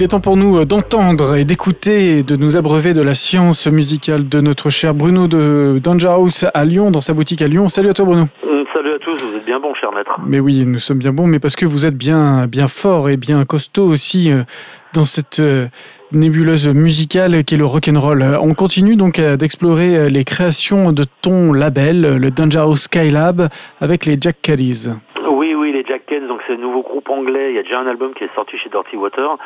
Il 0.00 0.04
est 0.04 0.08
temps 0.08 0.20
pour 0.20 0.38
nous 0.38 0.64
d'entendre 0.64 1.36
et 1.36 1.44
d'écouter 1.44 2.22
de 2.22 2.34
nous 2.34 2.56
abreuver 2.56 2.94
de 2.94 3.02
la 3.02 3.14
science 3.14 3.66
musicale 3.66 4.30
de 4.30 4.40
notre 4.40 4.70
cher 4.70 4.94
Bruno 4.94 5.28
de 5.28 5.78
Danger 5.78 6.08
House 6.08 6.46
à 6.54 6.64
Lyon, 6.64 6.90
dans 6.90 7.02
sa 7.02 7.12
boutique 7.12 7.42
à 7.42 7.48
Lyon. 7.48 7.68
Salut 7.68 7.90
à 7.90 7.92
toi 7.92 8.06
Bruno. 8.06 8.22
Hum, 8.42 8.64
Salut 8.72 8.94
à 8.94 8.98
tous, 8.98 9.22
vous 9.22 9.36
êtes 9.36 9.44
bien 9.44 9.60
bon, 9.60 9.74
cher 9.74 9.92
maître. 9.92 10.18
Mais 10.24 10.40
oui, 10.40 10.64
nous 10.64 10.78
sommes 10.78 11.00
bien 11.00 11.12
bons, 11.12 11.26
mais 11.26 11.38
parce 11.38 11.54
que 11.54 11.66
vous 11.66 11.84
êtes 11.84 11.98
bien, 11.98 12.46
bien 12.46 12.66
fort 12.66 13.10
et 13.10 13.18
bien 13.18 13.44
costaud 13.44 13.84
aussi 13.84 14.32
euh, 14.32 14.44
dans 14.94 15.04
cette 15.04 15.38
euh, 15.40 15.66
nébuleuse 16.12 16.66
musicale 16.68 17.44
qu'est 17.44 17.58
le 17.58 17.66
rock'n'roll. 17.66 18.22
Euh, 18.22 18.38
On 18.40 18.54
continue 18.54 18.96
donc 18.96 19.18
euh, 19.18 19.36
d'explorer 19.36 19.98
euh, 19.98 20.08
les 20.08 20.24
créations 20.24 20.92
de 20.92 21.04
ton 21.20 21.52
label, 21.52 22.06
euh, 22.06 22.18
le 22.18 22.30
Danger 22.30 22.60
House 22.60 22.84
Skylab, 22.84 23.50
avec 23.82 24.06
les 24.06 24.16
Jack 24.18 24.40
Caddies. 24.40 24.88
Oui, 25.30 25.54
oui, 25.54 25.72
les 25.72 25.84
Jack 25.86 26.06
Kens, 26.06 26.26
donc 26.26 26.40
c'est 26.46 26.54
le 26.54 26.62
nouveau 26.62 26.80
groupe 26.82 27.10
anglais. 27.10 27.50
Il 27.50 27.56
y 27.56 27.58
a 27.58 27.62
déjà 27.62 27.80
un 27.80 27.86
album 27.86 28.12
qui 28.14 28.24
est 28.24 28.34
sorti 28.34 28.56
chez 28.56 28.70
Dirty 28.70 28.96
Water. 28.96 29.36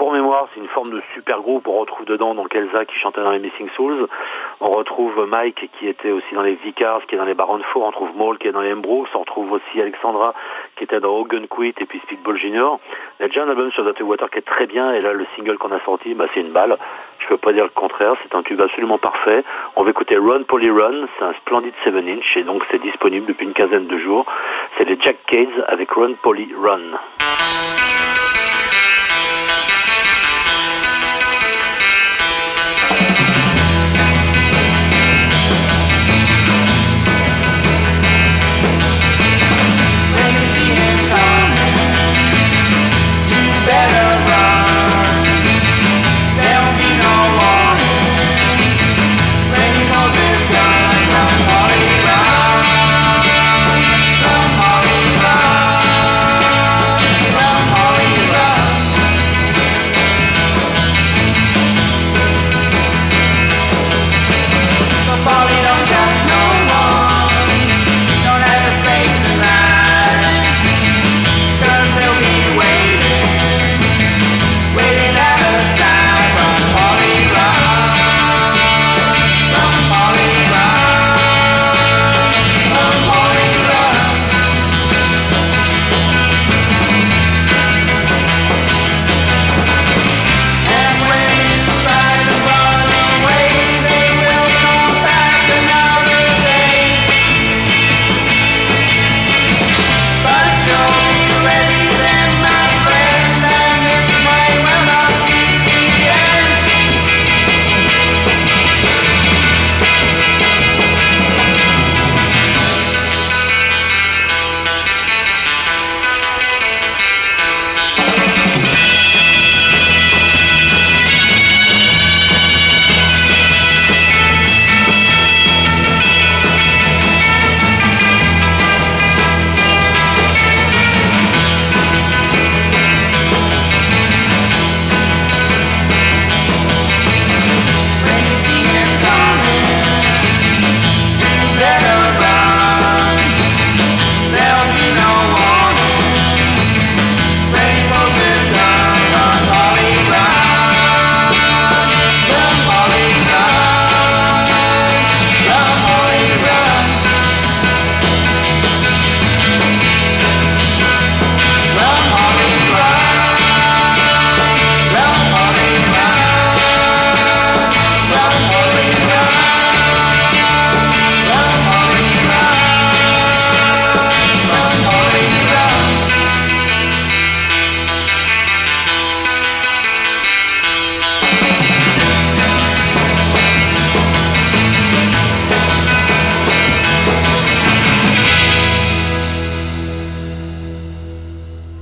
Pour 0.00 0.12
mémoire, 0.12 0.48
c'est 0.54 0.60
une 0.60 0.68
forme 0.68 0.92
de 0.92 1.02
super 1.12 1.42
groupe. 1.42 1.68
On 1.68 1.78
retrouve 1.78 2.06
dedans 2.06 2.34
donc 2.34 2.54
Elsa 2.54 2.86
qui 2.86 2.98
chantait 2.98 3.20
dans 3.20 3.32
les 3.32 3.38
Missing 3.38 3.68
Souls. 3.76 4.08
On 4.62 4.70
retrouve 4.70 5.26
Mike 5.28 5.68
qui 5.78 5.86
était 5.86 6.10
aussi 6.10 6.34
dans 6.34 6.40
les 6.40 6.54
Vicars, 6.54 7.02
qui 7.06 7.16
est 7.16 7.18
dans 7.18 7.26
les 7.26 7.34
Baron 7.34 7.60
Four. 7.70 7.82
On 7.82 7.88
retrouve 7.88 8.16
Maul 8.16 8.38
qui 8.38 8.48
est 8.48 8.52
dans 8.52 8.62
les 8.62 8.72
Embros. 8.72 9.04
On 9.14 9.18
retrouve 9.18 9.52
aussi 9.52 9.78
Alexandra 9.78 10.32
qui 10.76 10.84
était 10.84 11.00
dans 11.00 11.14
Hogan 11.14 11.46
Quit 11.48 11.74
et 11.78 11.84
puis 11.84 11.98
Speedball 11.98 12.38
Junior. 12.38 12.80
Il 13.18 13.24
y 13.24 13.26
a 13.26 13.28
déjà 13.28 13.44
un 13.44 13.50
album 13.50 13.70
sur 13.72 13.84
Dirty 13.84 14.02
Water 14.02 14.30
qui 14.30 14.38
est 14.38 14.46
très 14.46 14.66
bien. 14.66 14.94
Et 14.94 15.00
là, 15.00 15.12
le 15.12 15.26
single 15.36 15.58
qu'on 15.58 15.70
a 15.70 15.80
sorti, 15.80 16.14
bah, 16.14 16.24
c'est 16.32 16.40
une 16.40 16.52
balle. 16.52 16.78
Je 17.18 17.28
peux 17.28 17.36
pas 17.36 17.52
dire 17.52 17.64
le 17.64 17.68
contraire. 17.68 18.14
C'est 18.22 18.34
un 18.34 18.42
tube 18.42 18.58
absolument 18.58 18.96
parfait. 18.96 19.44
On 19.76 19.84
va 19.84 19.90
écouter 19.90 20.16
Run 20.16 20.44
Polly 20.44 20.70
Run. 20.70 21.08
C'est 21.18 21.26
un 21.26 21.34
splendide 21.34 21.74
7 21.84 21.94
inch 21.96 22.38
et 22.38 22.42
donc 22.44 22.62
c'est 22.70 22.80
disponible 22.80 23.26
depuis 23.26 23.44
une 23.44 23.52
quinzaine 23.52 23.86
de 23.86 23.98
jours. 23.98 24.24
C'est 24.78 24.84
les 24.84 24.98
Jack 24.98 25.18
Cades 25.26 25.66
avec 25.68 25.90
Run 25.90 26.14
Polly 26.22 26.48
Run. 26.58 26.96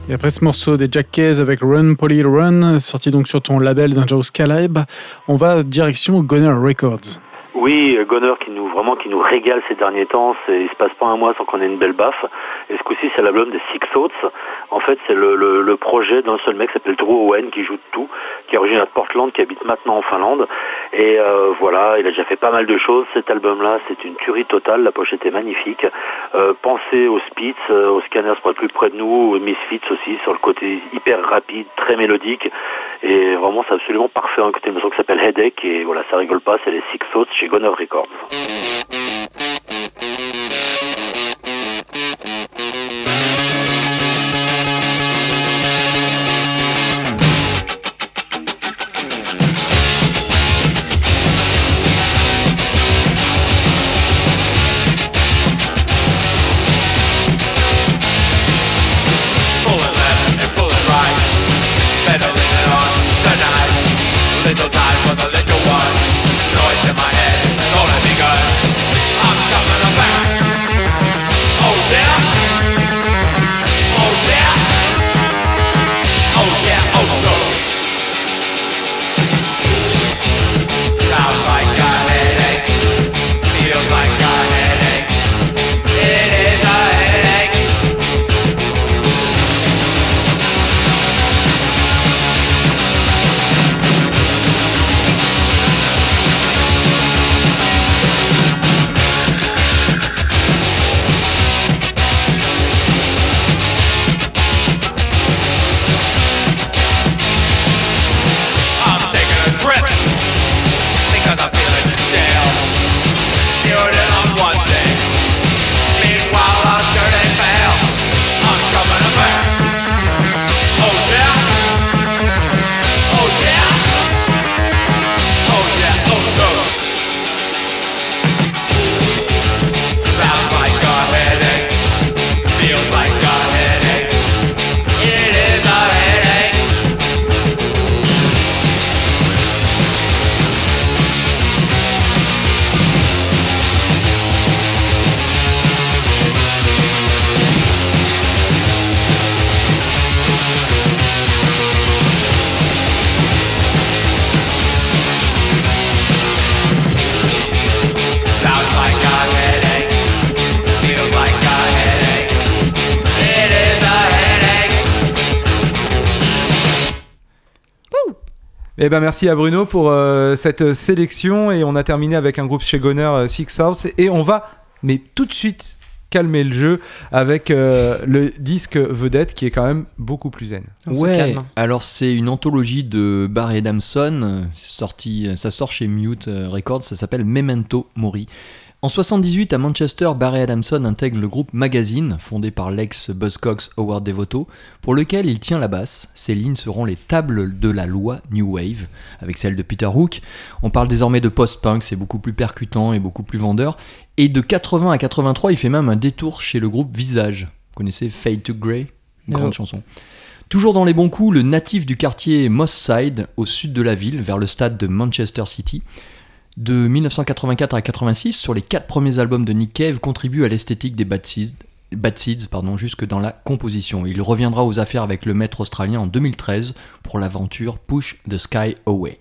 Et 0.08 0.14
après 0.14 0.30
ce 0.30 0.42
morceau 0.42 0.78
des 0.78 0.88
Jack 0.90 1.10
Case 1.12 1.38
avec 1.38 1.60
Run 1.60 1.94
Polly 1.94 2.22
Run, 2.22 2.78
sorti 2.78 3.10
donc 3.10 3.28
sur 3.28 3.42
ton 3.42 3.58
label 3.58 3.92
Dangerous 3.92 4.30
Caleb, 4.32 4.78
on 5.28 5.36
va 5.36 5.62
direction 5.62 6.22
Goner 6.22 6.48
Records. 6.48 7.20
Oui, 7.60 7.98
Goner 8.06 8.34
qui 8.38 8.52
nous 8.52 8.68
vraiment 8.68 8.94
qui 8.94 9.08
nous 9.08 9.18
régale 9.18 9.60
ces 9.66 9.74
derniers 9.74 10.06
temps. 10.06 10.36
Il 10.48 10.68
se 10.68 10.76
passe 10.76 10.94
pas 10.94 11.06
un 11.06 11.16
mois 11.16 11.34
sans 11.36 11.44
qu'on 11.44 11.60
ait 11.60 11.66
une 11.66 11.76
belle 11.76 11.92
baffe. 11.92 12.24
Et 12.70 12.76
ce 12.76 12.82
coup-ci, 12.84 13.10
c'est 13.16 13.22
l'album 13.22 13.50
des 13.50 13.58
Six 13.72 13.80
Oats. 13.96 14.30
En 14.70 14.78
fait, 14.78 14.96
c'est 15.08 15.14
le, 15.14 15.76
projet 15.76 16.22
d'un 16.22 16.38
seul 16.44 16.54
mec 16.54 16.68
qui 16.68 16.74
s'appelle 16.74 16.94
Drew 16.94 17.26
Owen 17.26 17.50
qui 17.50 17.64
joue 17.64 17.74
de 17.74 17.80
tout, 17.90 18.08
qui 18.46 18.54
est 18.54 18.58
originaire 18.58 18.84
de 18.86 18.90
Portland, 18.90 19.32
qui 19.32 19.40
habite 19.40 19.64
maintenant 19.64 19.96
en 19.96 20.02
Finlande. 20.02 20.46
Et 20.92 21.18
euh, 21.18 21.52
voilà, 21.58 21.96
il 21.98 22.06
a 22.06 22.10
déjà 22.10 22.24
fait 22.24 22.36
pas 22.36 22.52
mal 22.52 22.66
de 22.66 22.78
choses. 22.78 23.06
Cet 23.12 23.28
album-là, 23.28 23.80
c'est 23.88 24.04
une 24.04 24.14
tuerie 24.16 24.44
totale. 24.44 24.84
La 24.84 24.92
pochette 24.92 25.26
est 25.26 25.32
magnifique. 25.32 25.84
Euh, 26.36 26.52
pensez 26.62 27.08
aux 27.08 27.18
Spitz, 27.30 27.56
euh, 27.70 27.90
aux 27.90 28.02
Scanners 28.02 28.34
pour 28.40 28.52
être 28.52 28.58
plus 28.58 28.68
près 28.68 28.90
de 28.90 28.96
nous, 28.96 29.34
aux 29.34 29.38
Misfits 29.40 29.80
aussi, 29.90 30.16
sur 30.22 30.32
le 30.32 30.38
côté 30.38 30.80
hyper 30.92 31.24
rapide, 31.28 31.66
très 31.74 31.96
mélodique. 31.96 32.48
Et 33.02 33.34
vraiment, 33.34 33.64
c'est 33.68 33.74
absolument 33.74 34.08
parfait. 34.08 34.42
Un 34.42 34.52
côté 34.52 34.70
une 34.70 34.76
chanson 34.76 34.90
qui 34.90 34.96
s'appelle 34.96 35.20
Headache. 35.20 35.64
Et 35.64 35.82
voilà, 35.82 36.04
ça 36.08 36.18
rigole 36.18 36.40
pas, 36.40 36.58
c'est 36.64 36.70
les 36.70 36.82
Six 36.92 36.98
chez 37.32 37.47
Goner 37.48 37.74
Records. 37.78 38.97
Eh 168.88 168.90
ben 168.90 169.00
merci 169.00 169.28
à 169.28 169.34
Bruno 169.34 169.66
pour 169.66 169.90
euh, 169.90 170.34
cette 170.34 170.72
sélection 170.72 171.52
et 171.52 171.62
on 171.62 171.76
a 171.76 171.82
terminé 171.82 172.16
avec 172.16 172.38
un 172.38 172.46
groupe 172.46 172.62
chez 172.62 172.78
Goner 172.78 173.02
euh, 173.02 173.28
Six 173.28 173.60
House 173.60 173.86
et 173.98 174.08
on 174.08 174.22
va 174.22 174.48
mais 174.82 175.02
tout 175.14 175.26
de 175.26 175.34
suite 175.34 175.76
calmer 176.08 176.42
le 176.42 176.54
jeu 176.54 176.80
avec 177.12 177.50
euh, 177.50 177.98
le 178.06 178.32
disque 178.38 178.78
vedette 178.78 179.34
qui 179.34 179.44
est 179.44 179.50
quand 179.50 179.66
même 179.66 179.84
beaucoup 179.98 180.30
plus 180.30 180.46
zen. 180.46 180.64
On 180.86 180.96
ouais, 180.96 181.18
calme. 181.18 181.44
alors 181.54 181.82
c'est 181.82 182.14
une 182.14 182.30
anthologie 182.30 182.82
de 182.82 183.28
Barry 183.30 183.58
Adamson, 183.58 184.48
sorti, 184.54 185.36
ça 185.36 185.50
sort 185.50 185.70
chez 185.70 185.86
Mute 185.86 186.24
Records, 186.24 186.82
ça 186.82 186.96
s'appelle 186.96 187.26
Memento 187.26 187.90
Mori. 187.94 188.26
En 188.80 188.88
78, 188.88 189.52
à 189.52 189.58
Manchester, 189.58 190.12
Barry 190.16 190.38
Adamson 190.40 190.84
intègre 190.84 191.18
le 191.18 191.26
groupe 191.26 191.52
Magazine, 191.52 192.16
fondé 192.20 192.52
par 192.52 192.70
l'ex 192.70 193.10
Buzzcocks 193.10 193.70
Howard 193.76 194.04
Devoto, 194.04 194.46
pour 194.82 194.94
lequel 194.94 195.26
il 195.26 195.40
tient 195.40 195.58
la 195.58 195.66
basse. 195.66 196.08
Ces 196.14 196.36
lignes 196.36 196.54
seront 196.54 196.84
les 196.84 196.94
tables 196.94 197.58
de 197.58 197.70
la 197.70 197.86
loi 197.86 198.20
New 198.30 198.54
Wave, 198.54 198.86
avec 199.18 199.36
celle 199.36 199.56
de 199.56 199.64
Peter 199.64 199.88
Hook. 199.92 200.20
On 200.62 200.70
parle 200.70 200.86
désormais 200.86 201.20
de 201.20 201.28
post-punk, 201.28 201.82
c'est 201.82 201.96
beaucoup 201.96 202.20
plus 202.20 202.34
percutant 202.34 202.92
et 202.92 203.00
beaucoup 203.00 203.24
plus 203.24 203.40
vendeur. 203.40 203.78
Et 204.16 204.28
de 204.28 204.40
80 204.40 204.92
à 204.92 204.98
83, 204.98 205.50
il 205.50 205.58
fait 205.58 205.68
même 205.68 205.88
un 205.88 205.96
détour 205.96 206.40
chez 206.40 206.60
le 206.60 206.68
groupe 206.68 206.96
Visage. 206.96 207.46
Vous 207.46 207.78
connaissez 207.78 208.10
Fade 208.10 208.44
to 208.44 208.54
Grey 208.54 208.86
Grande 209.28 209.46
Non. 209.46 209.52
chanson. 209.52 209.82
Toujours 210.48 210.72
dans 210.72 210.84
les 210.84 210.94
bons 210.94 211.10
coups, 211.10 211.34
le 211.34 211.42
natif 211.42 211.84
du 211.84 211.96
quartier 211.96 212.48
Moss 212.48 212.72
Side, 212.72 213.26
au 213.36 213.44
sud 213.44 213.72
de 213.72 213.82
la 213.82 213.96
ville, 213.96 214.22
vers 214.22 214.38
le 214.38 214.46
stade 214.46 214.78
de 214.78 214.86
Manchester 214.86 215.44
City. 215.46 215.82
De 216.58 216.88
1984 216.88 217.74
à 217.74 217.82
86, 217.82 218.32
sur 218.32 218.52
les 218.52 218.62
quatre 218.62 218.88
premiers 218.88 219.20
albums 219.20 219.44
de 219.44 219.52
Nick 219.52 219.72
Cave, 219.72 220.00
contribue 220.00 220.44
à 220.44 220.48
l'esthétique 220.48 220.96
des 220.96 221.04
Bad 221.04 221.24
Seeds, 221.24 221.54
Bad 221.92 222.18
jusque 222.74 223.06
dans 223.06 223.20
la 223.20 223.30
composition. 223.30 224.04
Il 224.06 224.20
reviendra 224.20 224.64
aux 224.64 224.80
affaires 224.80 225.04
avec 225.04 225.24
le 225.24 225.34
maître 225.34 225.60
australien 225.60 226.00
en 226.00 226.08
2013 226.08 226.74
pour 227.04 227.20
l'aventure 227.20 227.78
Push 227.78 228.20
the 228.28 228.38
Sky 228.38 228.74
Away. 228.86 229.20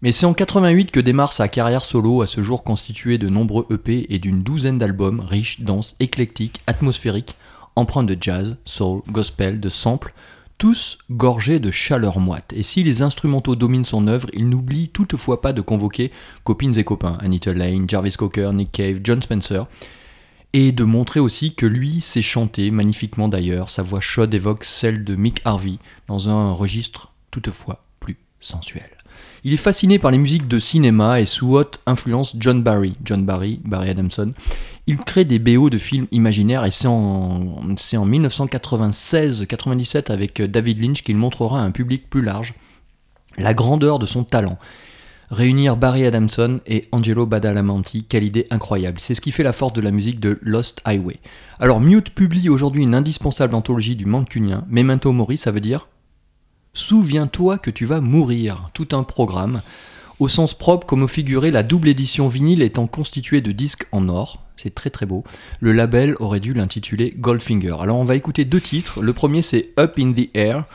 Mais 0.00 0.10
c'est 0.10 0.24
en 0.24 0.32
88 0.32 0.90
que 0.90 1.00
démarre 1.00 1.34
sa 1.34 1.48
carrière 1.48 1.84
solo, 1.84 2.22
à 2.22 2.26
ce 2.26 2.42
jour 2.42 2.64
constituée 2.64 3.18
de 3.18 3.28
nombreux 3.28 3.66
EP 3.68 4.06
et 4.08 4.18
d'une 4.18 4.42
douzaine 4.42 4.78
d'albums 4.78 5.20
riches, 5.20 5.60
denses, 5.60 5.96
éclectiques, 6.00 6.62
atmosphériques, 6.66 7.36
empreints 7.76 8.04
de 8.04 8.16
jazz, 8.18 8.56
soul, 8.64 9.02
gospel, 9.10 9.60
de 9.60 9.68
samples, 9.68 10.14
tous 10.60 10.98
gorgés 11.10 11.58
de 11.58 11.70
chaleur 11.70 12.20
moite. 12.20 12.52
Et 12.54 12.62
si 12.62 12.82
les 12.82 13.00
instrumentaux 13.00 13.56
dominent 13.56 13.86
son 13.86 14.06
œuvre, 14.06 14.28
il 14.34 14.50
n'oublie 14.50 14.90
toutefois 14.90 15.40
pas 15.40 15.54
de 15.54 15.62
convoquer 15.62 16.12
copines 16.44 16.78
et 16.78 16.84
copains, 16.84 17.16
Anita 17.20 17.54
Lane, 17.54 17.88
Jarvis 17.88 18.12
Cocker, 18.12 18.52
Nick 18.52 18.70
Cave, 18.70 19.00
John 19.02 19.22
Spencer, 19.22 19.66
et 20.52 20.72
de 20.72 20.84
montrer 20.84 21.18
aussi 21.18 21.54
que 21.54 21.64
lui 21.64 22.02
sait 22.02 22.20
chanter, 22.20 22.70
magnifiquement 22.70 23.28
d'ailleurs, 23.28 23.70
sa 23.70 23.82
voix 23.82 24.00
chaude 24.00 24.34
évoque 24.34 24.64
celle 24.64 25.02
de 25.02 25.16
Mick 25.16 25.40
Harvey, 25.46 25.78
dans 26.08 26.28
un 26.28 26.52
registre 26.52 27.10
toutefois 27.30 27.82
plus 27.98 28.18
sensuel. 28.38 28.90
Il 29.44 29.54
est 29.54 29.56
fasciné 29.56 29.98
par 29.98 30.10
les 30.10 30.18
musiques 30.18 30.48
de 30.48 30.58
cinéma 30.58 31.20
et 31.20 31.26
sous 31.26 31.56
haute 31.56 31.80
influence 31.86 32.36
John 32.38 32.62
Barry, 32.62 32.96
John 33.02 33.24
Barry, 33.24 33.60
Barry 33.64 33.88
Adamson. 33.88 34.34
Il 34.90 34.98
crée 34.98 35.24
des 35.24 35.38
BO 35.38 35.70
de 35.70 35.78
films 35.78 36.08
imaginaires 36.10 36.64
et 36.64 36.72
c'est 36.72 36.88
en, 36.88 36.94
en 36.94 37.74
1996-97 37.74 40.10
avec 40.10 40.42
David 40.42 40.82
Lynch 40.82 41.04
qu'il 41.04 41.16
montrera 41.16 41.60
à 41.60 41.62
un 41.62 41.70
public 41.70 42.10
plus 42.10 42.22
large 42.22 42.54
la 43.38 43.54
grandeur 43.54 44.00
de 44.00 44.06
son 44.06 44.24
talent. 44.24 44.58
Réunir 45.30 45.76
Barry 45.76 46.06
Adamson 46.06 46.60
et 46.66 46.88
Angelo 46.90 47.24
Badalamenti, 47.24 48.02
quelle 48.02 48.24
idée 48.24 48.48
incroyable. 48.50 48.98
C'est 48.98 49.14
ce 49.14 49.20
qui 49.20 49.30
fait 49.30 49.44
la 49.44 49.52
force 49.52 49.74
de 49.74 49.80
la 49.80 49.92
musique 49.92 50.18
de 50.18 50.40
Lost 50.42 50.82
Highway. 50.84 51.20
Alors 51.60 51.80
Mute 51.80 52.10
publie 52.10 52.48
aujourd'hui 52.48 52.82
une 52.82 52.96
indispensable 52.96 53.54
anthologie 53.54 53.94
du 53.94 54.06
mancunien, 54.06 54.64
Memento 54.68 55.12
Mori, 55.12 55.36
ça 55.36 55.52
veut 55.52 55.60
dire 55.60 55.86
Souviens-toi 56.72 57.58
que 57.58 57.70
tu 57.70 57.84
vas 57.84 58.00
mourir, 58.00 58.70
tout 58.74 58.88
un 58.90 59.04
programme. 59.04 59.62
Au 60.20 60.28
sens 60.28 60.52
propre 60.52 60.86
comme 60.86 61.02
au 61.02 61.08
figuré, 61.08 61.50
la 61.50 61.62
double 61.62 61.88
édition 61.88 62.28
vinyle 62.28 62.60
étant 62.60 62.86
constituée 62.86 63.40
de 63.40 63.52
disques 63.52 63.86
en 63.90 64.10
or, 64.10 64.42
c'est 64.58 64.74
très 64.74 64.90
très 64.90 65.06
beau. 65.06 65.24
Le 65.60 65.72
label 65.72 66.14
aurait 66.20 66.40
dû 66.40 66.52
l'intituler 66.52 67.14
Goldfinger. 67.16 67.76
Alors 67.80 67.98
on 67.98 68.04
va 68.04 68.16
écouter 68.16 68.44
deux 68.44 68.60
titres. 68.60 69.00
Le 69.00 69.14
premier 69.14 69.40
c'est 69.40 69.70
Up 69.78 69.94
in 69.98 70.12
the 70.12 70.28
Air, 70.34 70.66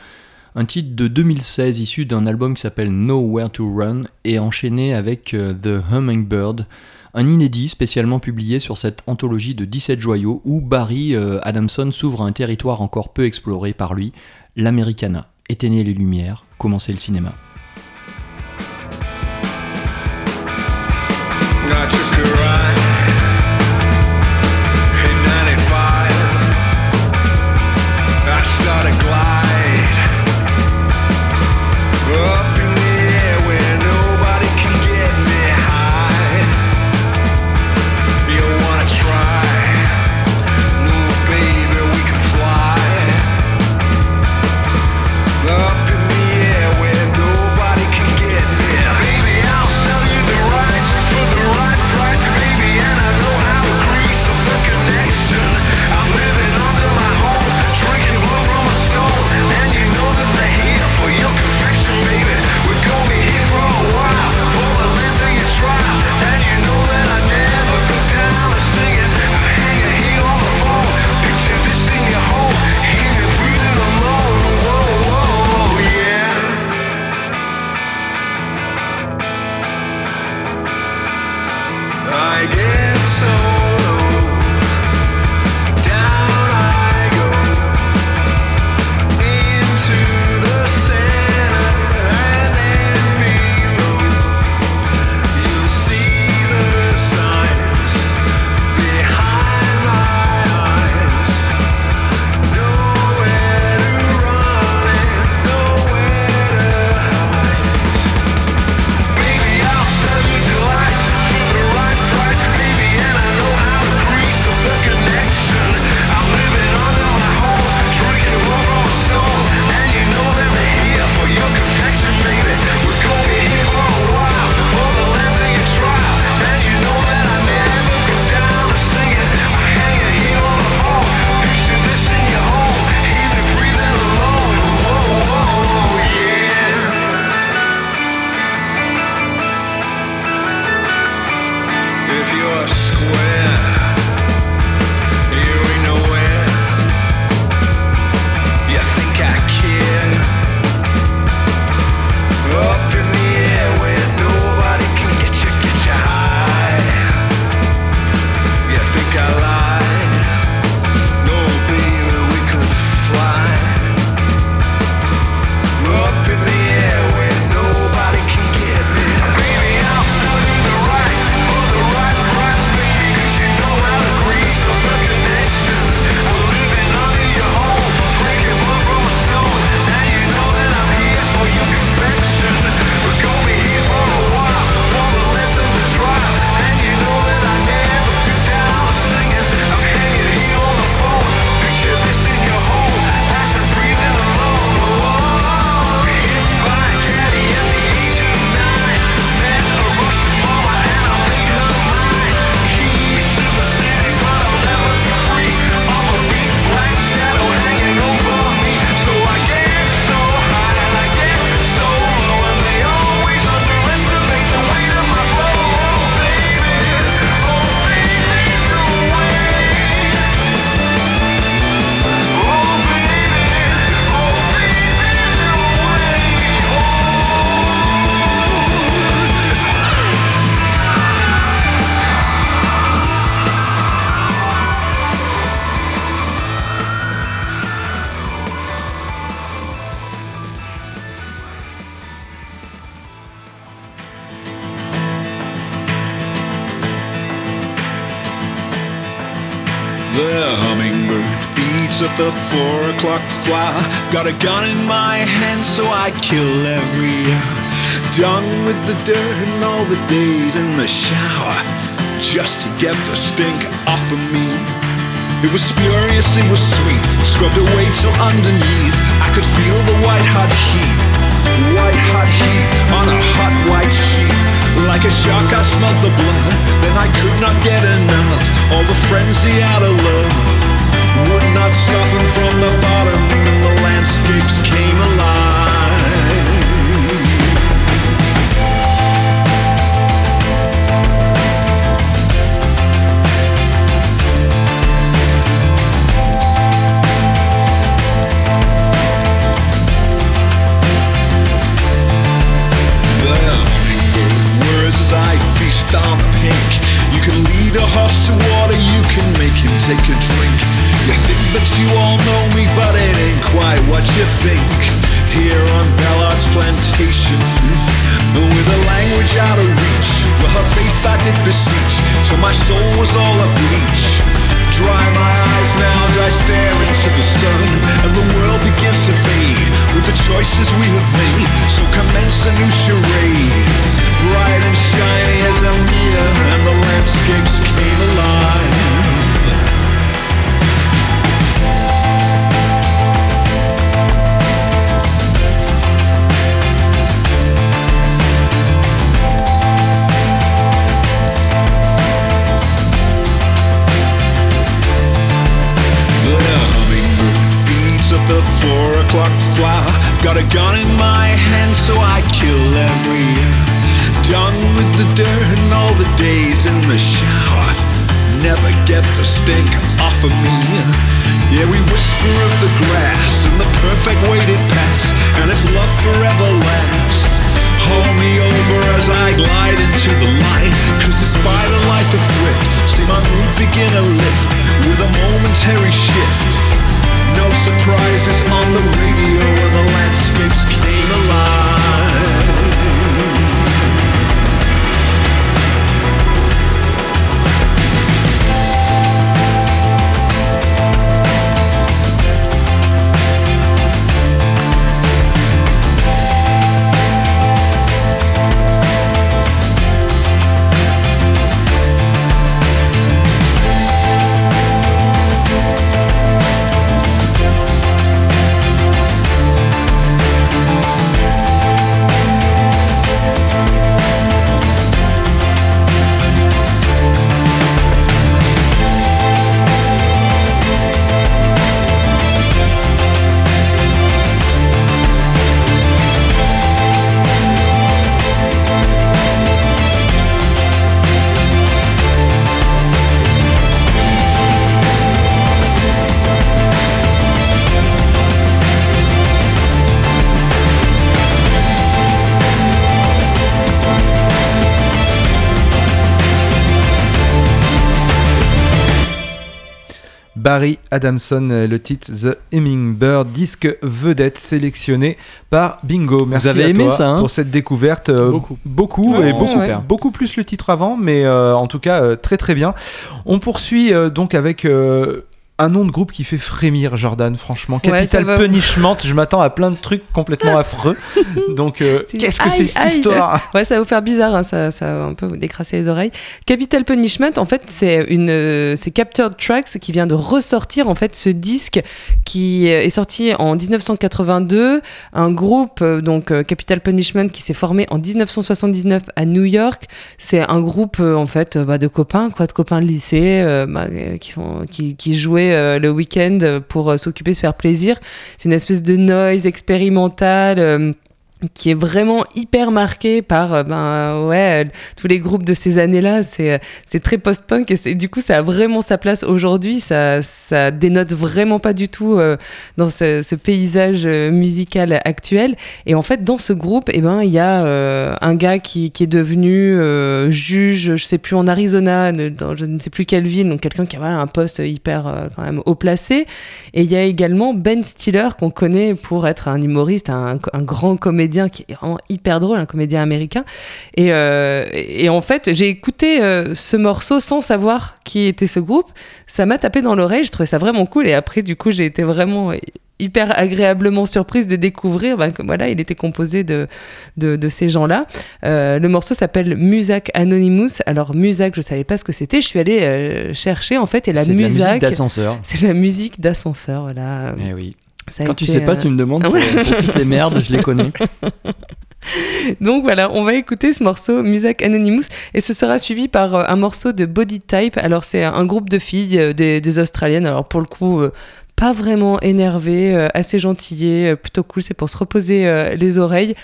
un 0.56 0.64
titre 0.64 0.96
de 0.96 1.06
2016 1.06 1.78
issu 1.78 2.06
d'un 2.06 2.26
album 2.26 2.54
qui 2.54 2.62
s'appelle 2.62 2.90
Nowhere 2.90 3.50
to 3.50 3.72
Run 3.72 4.06
et 4.24 4.40
enchaîné 4.40 4.94
avec 4.94 5.32
euh, 5.32 5.54
The 5.54 5.80
Hummingbird, 5.92 6.66
un 7.14 7.28
inédit 7.28 7.68
spécialement 7.68 8.18
publié 8.18 8.58
sur 8.58 8.76
cette 8.76 9.04
anthologie 9.06 9.54
de 9.54 9.64
17 9.64 10.00
joyaux 10.00 10.42
où 10.44 10.60
Barry 10.60 11.14
euh, 11.14 11.38
Adamson 11.42 11.92
s'ouvre 11.92 12.22
un 12.22 12.32
territoire 12.32 12.82
encore 12.82 13.12
peu 13.12 13.24
exploré 13.24 13.74
par 13.74 13.94
lui, 13.94 14.12
l'Americana. 14.56 15.28
Éteignez 15.48 15.84
les 15.84 15.94
lumières, 15.94 16.44
commencez 16.58 16.90
le 16.90 16.98
cinéma. 16.98 17.32
four 252.52 252.76
o'clock 252.92 253.22
fly. 253.44 253.72
Got 254.12 254.26
a 254.26 254.34
gun 254.44 254.64
in 254.68 254.84
my 254.84 255.18
hand, 255.18 255.64
so 255.64 255.84
I 255.86 256.10
kill 256.22 256.66
every 256.66 257.32
hour. 257.32 257.66
Done 258.16 258.48
with 258.64 258.80
the 258.88 258.96
dirt 259.04 259.36
and 259.46 259.64
all 259.64 259.84
the 259.84 260.00
days 260.08 260.56
in 260.56 260.76
the 260.76 260.88
shower, 260.88 261.56
just 262.20 262.62
to 262.64 262.68
get 262.80 262.96
the 263.08 263.16
stink 263.16 263.60
off 263.86 264.02
of 264.12 264.20
me. 264.32 264.48
It 265.44 265.52
was 265.52 265.60
spurious, 265.60 266.26
it 266.36 266.48
was 266.48 266.58
sweet, 266.58 267.04
scrubbed 267.28 267.60
away 267.60 267.86
till 268.00 268.16
underneath. 268.16 268.96
I 269.20 269.28
could 269.36 269.44
feel 269.44 269.78
the 269.84 269.98
white 270.00 270.24
hot 270.32 270.48
heat, 270.72 270.96
white 271.76 272.00
hot 272.10 272.30
heat 272.40 272.66
on 272.96 273.06
a 273.12 273.18
hot 273.36 273.54
white 273.68 273.92
sheet. 273.92 274.32
Like 274.88 275.04
a 275.04 275.12
shark, 275.12 275.52
I 275.52 275.62
smelled 275.62 276.00
the 276.04 276.12
blood, 276.16 276.52
then 276.84 276.96
I 276.96 277.08
could 277.20 277.36
not 277.40 277.56
get 277.64 277.84
enough. 277.84 278.42
All 278.72 278.84
the 278.84 278.98
frenzy 279.08 279.60
out 279.60 279.82
of 279.82 279.92
love 279.92 280.55
would 281.28 281.46
not 281.54 281.72
soften 281.74 282.24
from 282.36 282.52
the 282.60 282.72
bottom, 282.84 283.20
and 283.48 283.58
the 283.64 283.72
landscapes 283.82 284.58
came 284.68 284.98
alive. 285.08 285.35
Did 321.26 321.34
beseech, 321.42 321.94
till 322.30 322.38
my 322.38 322.54
soul 322.54 322.86
was 323.02 323.10
all 323.18 323.36
a 323.42 323.48
bleach. 323.58 324.22
Dry 324.78 325.02
my 325.18 325.32
eyes 325.50 325.72
now 325.74 325.98
as 326.06 326.18
I 326.22 326.30
stare 326.30 326.76
into 326.86 327.10
the 327.18 327.26
sun, 327.26 327.62
and 328.06 328.12
the 328.14 328.26
world 328.36 328.60
begins 328.62 329.00
to 329.10 329.14
fade 329.26 329.66
with 329.90 330.06
the 330.06 330.14
choices 330.22 330.66
we 330.78 330.86
have 330.86 331.08
made. 331.18 331.48
So 331.66 331.82
commence 331.90 332.46
a 332.46 332.52
new 332.54 332.70
charade, 332.70 333.05
of 370.26 370.34
me. 370.42 370.58
Yeah, 371.54 371.70
we 371.70 371.78
whisper 371.78 372.34
of 372.34 372.52
the 372.58 372.70
grass 372.82 373.32
and 373.46 373.56
the 373.62 373.68
perfect 373.86 374.18
weighted 374.26 374.58
pass, 374.74 375.02
and 375.38 375.46
its 375.46 375.62
love 375.70 375.92
forever 376.02 376.48
lasts. 376.66 377.38
Hold 377.86 378.14
me 378.18 378.42
over 378.42 378.78
as 378.98 379.06
I 379.06 379.30
glide 379.38 379.78
into 379.78 380.10
the 380.18 380.30
light, 380.50 380.74
cause 381.06 381.14
despite 381.14 381.70
a 381.70 381.82
life 381.86 382.10
of 382.10 382.22
thrift, 382.34 382.66
see 382.90 383.06
my 383.06 383.22
mood 383.22 383.52
begin 383.54 383.90
to 383.94 384.02
lift 384.02 384.50
with 384.90 384.98
a 384.98 385.10
momentary 385.22 385.94
shift. 385.94 386.75
Adamson, 460.90 461.48
euh, 461.50 461.66
le 461.66 461.78
titre 461.78 462.10
The 462.12 462.36
Hummingbird, 462.52 463.30
disque 463.32 463.68
vedette 463.82 464.38
sélectionné 464.38 465.16
par 465.50 465.78
Bingo. 465.82 466.26
Merci 466.26 466.48
avez 466.48 466.64
à 466.64 466.68
aimé 466.68 466.84
toi 466.84 466.90
ça, 466.90 467.08
hein 467.10 467.18
pour 467.18 467.30
cette 467.30 467.50
découverte. 467.50 468.08
euh, 468.08 468.30
Beaucoup. 468.30 468.58
beaucoup 468.64 469.14
et 469.22 469.32
beaucoup, 469.32 469.46
super. 469.46 469.80
beaucoup 469.82 470.10
plus 470.10 470.36
le 470.36 470.44
titre 470.44 470.70
avant, 470.70 470.96
mais 470.96 471.24
euh, 471.24 471.54
en 471.56 471.66
tout 471.66 471.78
cas 471.78 472.02
euh, 472.02 472.16
très 472.16 472.36
très 472.36 472.54
bien. 472.54 472.74
On 473.24 473.38
poursuit 473.38 473.92
euh, 473.92 474.10
donc 474.10 474.34
avec 474.34 474.64
euh, 474.64 475.22
un 475.58 475.70
nom 475.70 475.86
de 475.86 475.90
groupe 475.90 476.12
qui 476.12 476.22
fait 476.24 476.38
frémir 476.38 476.96
Jordan, 476.96 477.34
franchement. 477.36 477.78
Capital. 477.78 478.24
Punishment, 478.36 478.98
je 479.02 479.14
m'attends 479.14 479.40
à 479.40 479.48
plein 479.48 479.70
de 479.70 479.76
trucs 479.76 480.02
complètement 480.12 480.58
affreux. 480.58 480.96
Donc 481.56 481.80
euh, 481.80 482.02
qu'est-ce 482.10 482.40
que 482.40 482.50
c'est 482.50 482.66
cette 482.66 482.92
histoire 482.92 483.40
Ouais, 483.54 483.64
ça 483.64 483.76
va 483.76 483.80
vous 483.80 483.86
faire 483.86 484.02
bizarre, 484.02 484.34
hein, 484.34 484.42
ça, 484.42 484.70
ça 484.70 484.98
va 484.98 485.04
un 485.04 485.14
peu 485.14 485.24
vous 485.24 485.36
décrasser 485.36 485.76
les 485.76 485.88
oreilles. 485.88 486.10
Capital 486.44 486.84
Punishment, 486.84 487.32
en 487.38 487.46
fait, 487.46 487.62
c'est 487.68 488.04
une, 488.08 488.28
euh, 488.28 488.74
c'est 488.76 488.90
Captured 488.90 489.34
Tracks 489.36 489.78
qui 489.80 489.92
vient 489.92 490.06
de 490.06 490.14
ressortir 490.14 490.88
en 490.88 490.94
fait 490.94 491.16
ce 491.16 491.30
disque 491.30 491.80
qui 492.26 492.68
euh, 492.68 492.82
est 492.82 492.90
sorti 492.90 493.32
en 493.38 493.56
1982. 493.56 494.82
Un 495.14 495.30
groupe, 495.30 495.82
donc 495.82 496.32
euh, 496.32 496.42
Capital 496.42 496.80
Punishment, 496.80 497.28
qui 497.28 497.40
s'est 497.40 497.54
formé 497.54 497.86
en 497.90 497.98
1979 497.98 499.04
à 499.16 499.24
New 499.24 499.44
York. 499.44 499.84
C'est 500.18 500.40
un 500.40 500.60
groupe 500.60 501.00
en 501.00 501.26
fait 501.26 501.56
bah, 501.56 501.78
de 501.78 501.88
copains, 501.88 502.28
quoi, 502.28 502.46
de 502.46 502.52
copains 502.52 502.82
de 502.82 502.86
lycée, 502.86 503.64
bah, 503.68 503.86
qui, 504.20 504.32
sont, 504.32 504.64
qui, 504.70 504.96
qui 504.96 505.14
jouaient 505.14 505.45
euh, 505.52 505.78
le 505.78 505.90
week-end 505.90 506.60
pour 506.68 506.90
euh, 506.90 506.96
s'occuper, 506.96 507.34
se 507.34 507.40
faire 507.40 507.54
plaisir. 507.54 507.98
C'est 508.38 508.48
une 508.48 508.52
espèce 508.52 508.82
de 508.82 508.96
noise 508.96 509.46
expérimental. 509.46 510.94
Qui 511.54 511.70
est 511.70 511.74
vraiment 511.74 512.24
hyper 512.34 512.70
marqué 512.70 513.22
par 513.22 513.52
euh, 513.52 513.62
ben 513.62 514.26
ouais 514.26 514.68
tous 514.96 515.06
les 515.06 515.18
groupes 515.18 515.44
de 515.44 515.54
ces 515.54 515.78
années-là. 515.78 516.22
C'est 516.22 516.52
euh, 516.52 516.58
c'est 516.86 517.00
très 517.00 517.18
post-punk 517.18 517.70
et 517.70 517.94
du 517.94 518.08
coup 518.08 518.20
ça 518.20 518.38
a 518.38 518.42
vraiment 518.42 518.80
sa 518.80 518.98
place 518.98 519.22
aujourd'hui. 519.22 519.80
Ça 519.80 520.22
ça 520.22 520.70
dénote 520.70 521.12
vraiment 521.12 521.58
pas 521.58 521.72
du 521.72 521.88
tout 521.88 522.18
euh, 522.18 522.36
dans 522.76 522.88
ce, 522.88 523.34
paysage 523.36 524.06
musical 524.06 525.00
actuel. 525.04 525.56
Et 525.84 525.94
en 525.94 526.02
fait 526.02 526.24
dans 526.24 526.38
ce 526.38 526.52
groupe 526.52 526.88
et 526.92 527.00
ben 527.00 527.22
il 527.22 527.30
y 527.30 527.38
a 527.38 528.16
un 528.20 528.34
gars 528.34 528.58
qui, 528.58 528.90
qui 528.90 529.04
est 529.04 529.06
devenu 529.06 529.76
juge 530.30 530.96
je 530.96 531.04
sais 531.04 531.18
plus 531.18 531.36
en 531.36 531.46
Arizona 531.46 532.12
dans 532.12 532.56
je 532.56 532.64
ne 532.64 532.78
sais 532.78 532.90
plus 532.90 533.04
quelle 533.04 533.26
ville 533.26 533.48
donc 533.48 533.60
quelqu'un 533.60 533.84
qui 533.84 533.96
a 533.96 533.98
voilà, 533.98 534.18
un 534.18 534.26
poste 534.26 534.60
hyper 534.64 535.30
quand 535.34 535.42
même 535.42 535.60
haut 535.66 535.74
placé. 535.74 536.26
Et 536.72 536.82
il 536.82 536.90
y 536.90 536.96
a 536.96 537.02
également 537.02 537.54
Ben 537.54 537.84
Stiller 537.84 538.28
qu'on 538.38 538.50
connaît 538.50 538.94
pour 538.94 539.26
être 539.26 539.48
un 539.48 539.60
humoriste, 539.60 540.10
un, 540.10 540.38
un 540.52 540.62
grand 540.62 540.96
comédien 540.96 541.35
qui 541.48 541.64
est 541.68 541.74
vraiment 541.74 541.98
hyper 542.08 542.40
drôle, 542.40 542.58
un 542.58 542.66
comédien 542.66 543.02
américain. 543.02 543.44
Et, 543.96 544.12
euh, 544.12 544.66
et 544.72 545.08
en 545.08 545.20
fait, 545.20 545.52
j'ai 545.52 545.68
écouté 545.68 546.20
euh, 546.20 546.54
ce 546.54 546.76
morceau 546.76 547.20
sans 547.20 547.40
savoir 547.40 547.96
qui 548.04 548.26
était 548.26 548.46
ce 548.46 548.60
groupe. 548.60 548.90
Ça 549.26 549.46
m'a 549.46 549.58
tapé 549.58 549.82
dans 549.82 549.94
l'oreille, 549.94 550.24
je 550.24 550.32
trouvais 550.32 550.46
ça 550.46 550.58
vraiment 550.58 550.86
cool. 550.86 551.06
Et 551.06 551.14
après, 551.14 551.42
du 551.42 551.56
coup, 551.56 551.70
j'ai 551.70 551.84
été 551.84 552.02
vraiment 552.02 552.52
hyper 552.98 553.38
agréablement 553.38 554.06
surprise 554.06 554.46
de 554.46 554.56
découvrir 554.56 555.16
ben, 555.16 555.32
que 555.32 555.42
voilà, 555.42 555.68
il 555.68 555.80
était 555.80 555.94
composé 555.94 556.44
de, 556.44 556.66
de, 557.16 557.36
de 557.36 557.48
ces 557.48 557.68
gens-là. 557.68 558.06
Euh, 558.44 558.78
le 558.78 558.88
morceau 558.88 559.14
s'appelle 559.14 559.56
Musac 559.56 560.10
Anonymous. 560.14 560.80
Alors, 560.86 561.14
Musac, 561.14 561.54
je 561.54 561.60
savais 561.60 561.84
pas 561.84 561.98
ce 561.98 562.04
que 562.04 562.12
c'était. 562.12 562.40
Je 562.40 562.46
suis 562.46 562.58
allée 562.58 562.80
euh, 562.80 563.34
chercher 563.34 563.76
en 563.78 563.86
fait. 563.86 564.08
Et 564.08 564.12
la 564.12 564.22
C'est 564.22 564.32
de 564.32 564.36
la 564.36 564.42
musique 564.42 564.60
Musac, 564.60 564.80
d'ascenseur. 564.80 565.38
c'est 565.42 565.62
la 565.62 565.74
musique 565.74 566.20
d'ascenseur. 566.20 566.82
Voilà. 566.82 567.34
Eh 567.46 567.52
oui. 567.52 567.76
Ça 568.10 568.24
Quand 568.24 568.34
tu 568.34 568.46
sais 568.46 568.60
pas, 568.60 568.72
euh, 568.72 568.76
tu 568.76 568.88
me 568.88 568.96
demandes 568.96 569.24
pour, 569.24 569.32
ouais. 569.32 569.42
pour 569.42 569.76
toutes 569.78 569.94
les 569.96 570.04
merdes, 570.04 570.42
je 570.44 570.52
les 570.52 570.62
connais. 570.62 570.92
Donc 572.60 572.84
voilà, 572.84 573.10
on 573.10 573.24
va 573.24 573.34
écouter 573.34 573.72
ce 573.72 573.82
morceau 573.82 574.22
Music 574.22 574.62
Anonymous 574.62 575.06
et 575.34 575.40
ce 575.40 575.52
sera 575.52 575.78
suivi 575.78 576.06
par 576.06 576.34
euh, 576.34 576.44
un 576.46 576.54
morceau 576.54 576.92
de 576.92 577.04
Body 577.04 577.40
Type. 577.40 577.76
Alors 577.78 578.04
c'est 578.04 578.22
un 578.22 578.44
groupe 578.44 578.70
de 578.70 578.78
filles, 578.78 579.18
euh, 579.18 579.32
des, 579.32 579.60
des 579.60 579.78
Australiennes. 579.80 580.26
Alors 580.26 580.46
pour 580.46 580.60
le 580.60 580.66
coup, 580.66 581.02
pas 581.56 581.72
vraiment 581.72 582.20
énervé, 582.20 582.94
euh, 582.94 583.08
assez 583.14 583.38
gentillé, 583.38 584.10
euh, 584.10 584.16
plutôt 584.16 584.42
cool. 584.44 584.62
C'est 584.62 584.74
pour 584.74 584.90
se 584.90 584.96
reposer 584.96 585.74
les 585.76 585.98
oreilles. 585.98 586.34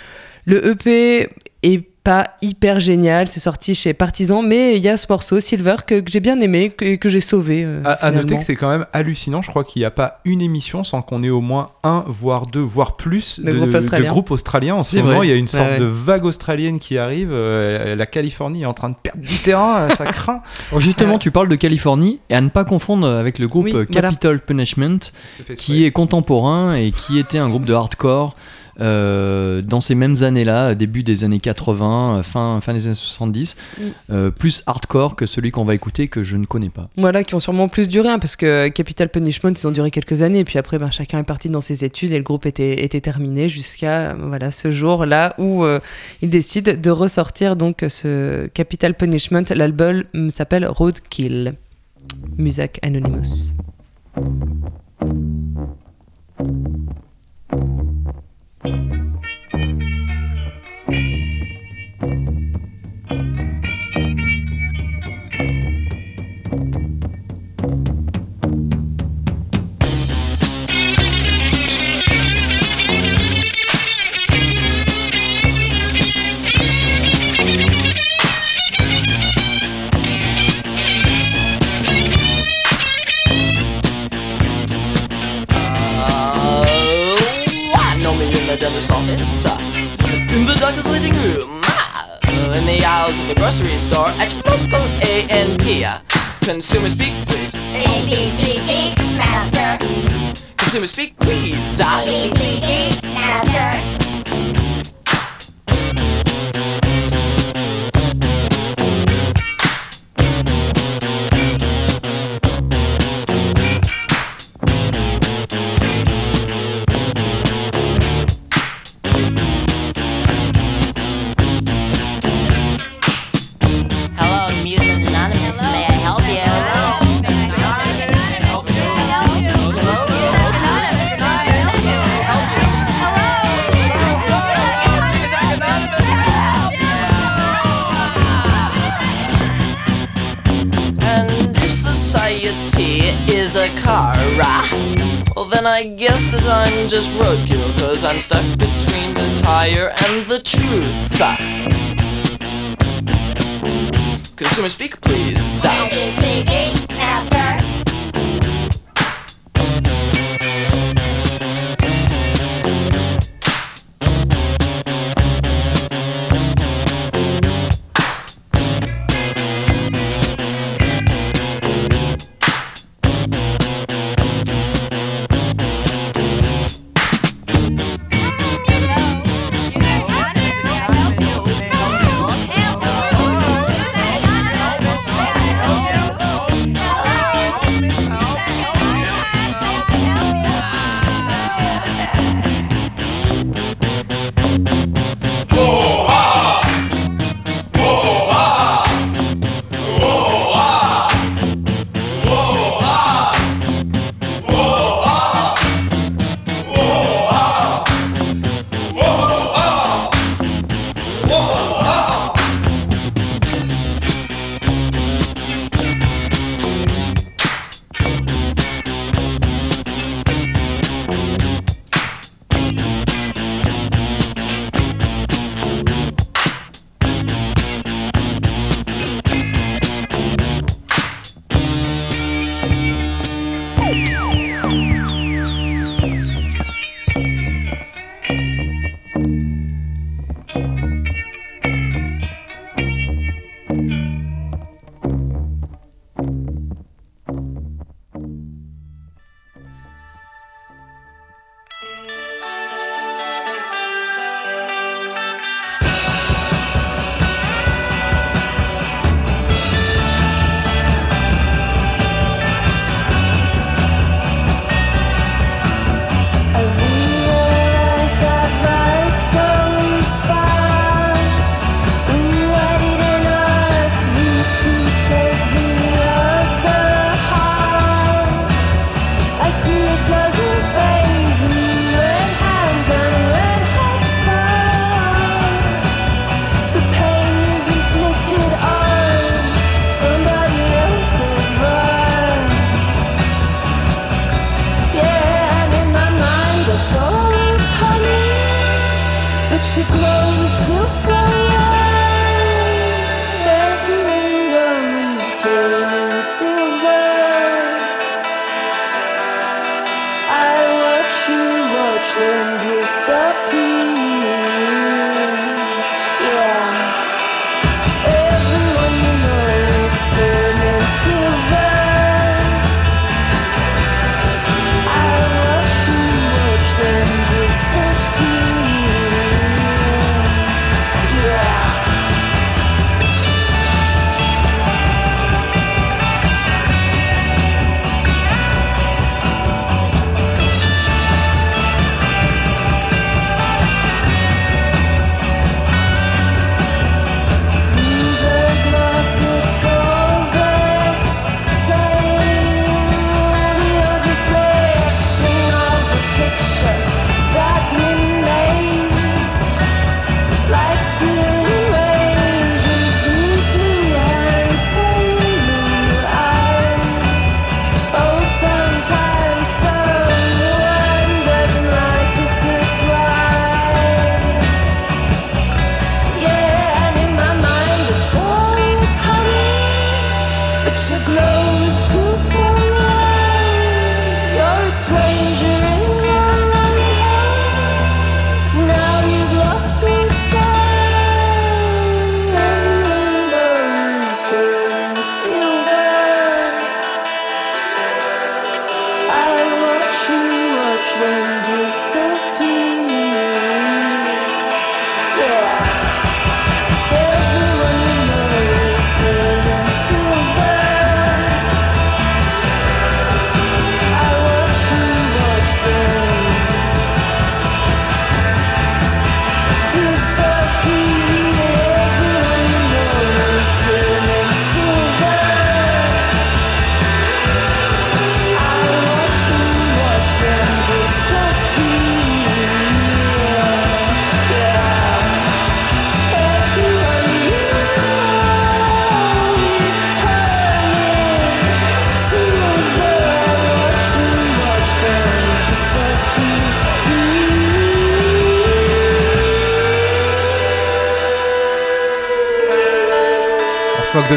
Le 0.47 0.67
EP 0.67 1.29
est 1.63 1.85
pas 2.05 2.31
hyper 2.43 2.81
génial. 2.81 3.29
C'est 3.29 3.39
sorti 3.41 3.75
chez 3.75 3.95
Partisan, 3.95 4.43
mais 4.43 4.77
il 4.77 4.83
y 4.83 4.89
a 4.89 4.97
ce 4.97 5.07
morceau 5.09 5.39
Silver 5.41 5.77
que, 5.87 6.01
que 6.01 6.11
j'ai 6.11 6.21
bien 6.21 6.41
aimé, 6.41 6.71
que, 6.71 6.97
que 6.97 7.09
j'ai 7.09 7.21
sauvé. 7.21 7.63
euh, 7.65 7.81
À, 7.85 7.93
à 7.93 8.11
noter 8.11 8.37
que 8.37 8.43
c'est 8.43 8.57
quand 8.57 8.69
même 8.69 8.87
hallucinant. 8.93 9.41
Je 9.43 9.51
crois 9.51 9.63
qu'il 9.65 9.81
n'y 9.81 9.87
a 9.87 9.91
pas 9.93 10.21
une 10.25 10.43
émission 10.43 10.83
sans 10.85 11.01
qu'on 11.03 11.23
ait 11.23 11.31
au 11.31 11.41
moins 11.41 11.71
un, 11.85 12.05
voire 12.09 12.47
deux, 12.47 12.61
voire 12.61 12.97
plus 12.97 13.41
De 13.41 13.53
groupes 13.53 13.75
australiens. 13.75 14.09
groupes 14.09 14.31
australiens. 14.33 14.75
En 14.75 14.85
ce 14.85 14.97
C'est 14.97 15.03
moment, 15.03 15.19
vrai. 15.19 15.27
il 15.29 15.31
y 15.31 15.33
a 15.33 15.37
une 15.37 15.49
sorte 15.49 15.63
Ouais, 15.65 15.73
ouais. 15.75 15.79
de 15.81 15.85
vague 15.85 16.25
australienne 16.25 16.79
qui 16.79 16.99
arrive. 16.99 17.31
Euh, 17.33 17.95
la 17.95 18.07
Californie 18.07 18.63
est 18.63 18.67
en 18.67 18.75
train 18.75 18.89
de 18.89 18.97
perdre 19.01 19.23
du 19.23 19.39
terrain. 19.39 19.89
ça 19.97 20.07
craint. 20.07 20.43
Alors 20.71 20.81
justement, 20.81 21.13
Ouais. 21.13 21.19
tu 21.19 21.31
parles 21.31 21.49
de 21.49 21.57
Californie 21.57 22.19
et 22.31 22.35
à 22.35 22.41
ne 22.41 22.49
pas 22.49 22.65
confondre 22.65 23.07
avec 23.07 23.39
le 23.39 23.47
groupe 23.47 23.65
Oui, 23.67 23.73
voilà. 23.73 23.87
Capital 23.87 24.41
Punishment, 24.41 24.99
qui 25.57 25.85
est 25.85 25.91
contemporain 25.93 26.75
et 26.75 26.91
qui 26.91 27.19
était 27.19 27.39
un 27.39 27.49
groupe 27.49 27.65
de 27.65 27.75
hardcore 27.75 28.35
dans 28.79 29.81
ces 29.81 29.95
mêmes 29.95 30.17
années-là, 30.23 30.75
début 30.75 31.03
des 31.03 31.25
années 31.25 31.41
80, 31.41 32.19
euh, 32.19 32.23
fin, 32.23 32.61
fin 32.61 32.73
des 32.73 32.87
années 32.87 32.95
70, 32.95 33.57
Mm. 33.79 33.83
euh, 34.11 34.31
plus 34.31 34.63
hardcore 34.67 35.17
que 35.17 35.27
celui 35.27 35.51
qu'on 35.51 35.65
va 35.65 35.75
écouter 35.75 36.09
que 36.09 36.23
je 36.23 36.37
ne 36.37 36.45
connais 36.47 36.69
pas. 36.69 36.89
Voilà, 36.97 37.25
qui 37.25 37.35
ont 37.35 37.41
sûrement 37.41 37.69
plus 37.69 37.89
duré, 37.89 38.09
hein, 38.09 38.19
parce 38.19 38.37
que 38.37 38.69
Capital 38.69 39.09
Punishment, 39.09 39.51
ils 39.51 39.67
ont 39.67 39.71
duré 39.71 39.91
quelques 39.91 40.23
années, 40.23 40.41
et 40.41 40.45
puis 40.45 40.59
après, 40.59 40.79
ben, 40.79 40.91
chacun 40.91 41.19
est 41.19 41.25
parti 41.25 41.49
dans 41.49 41.61
ses 41.61 41.85
études, 41.85 42.13
et 42.13 42.17
le 42.19 42.23
groupe 42.25 42.47
était, 42.47 42.85
était 42.85 43.01
terminé 43.01 43.49
jusqu'à 43.49 44.11
euh, 44.13 44.15
voilà, 44.19 44.51
ce 44.51 44.71
jour-là 44.71 45.35
où 45.39 45.65
euh, 45.65 45.81
ils 46.21 46.31
décident 46.31 46.73
de 46.75 46.91
ressortir 46.91 47.57
donc 47.57 47.85
ce 47.89 48.47
Capital 48.49 48.95
Punishment. 48.95 49.45
L'album 49.55 50.05
hum, 50.15 50.31
s'appelle 50.31 50.67
Roadkill. 50.67 51.55
Musac 52.37 52.79
Anonymous. 52.83 53.55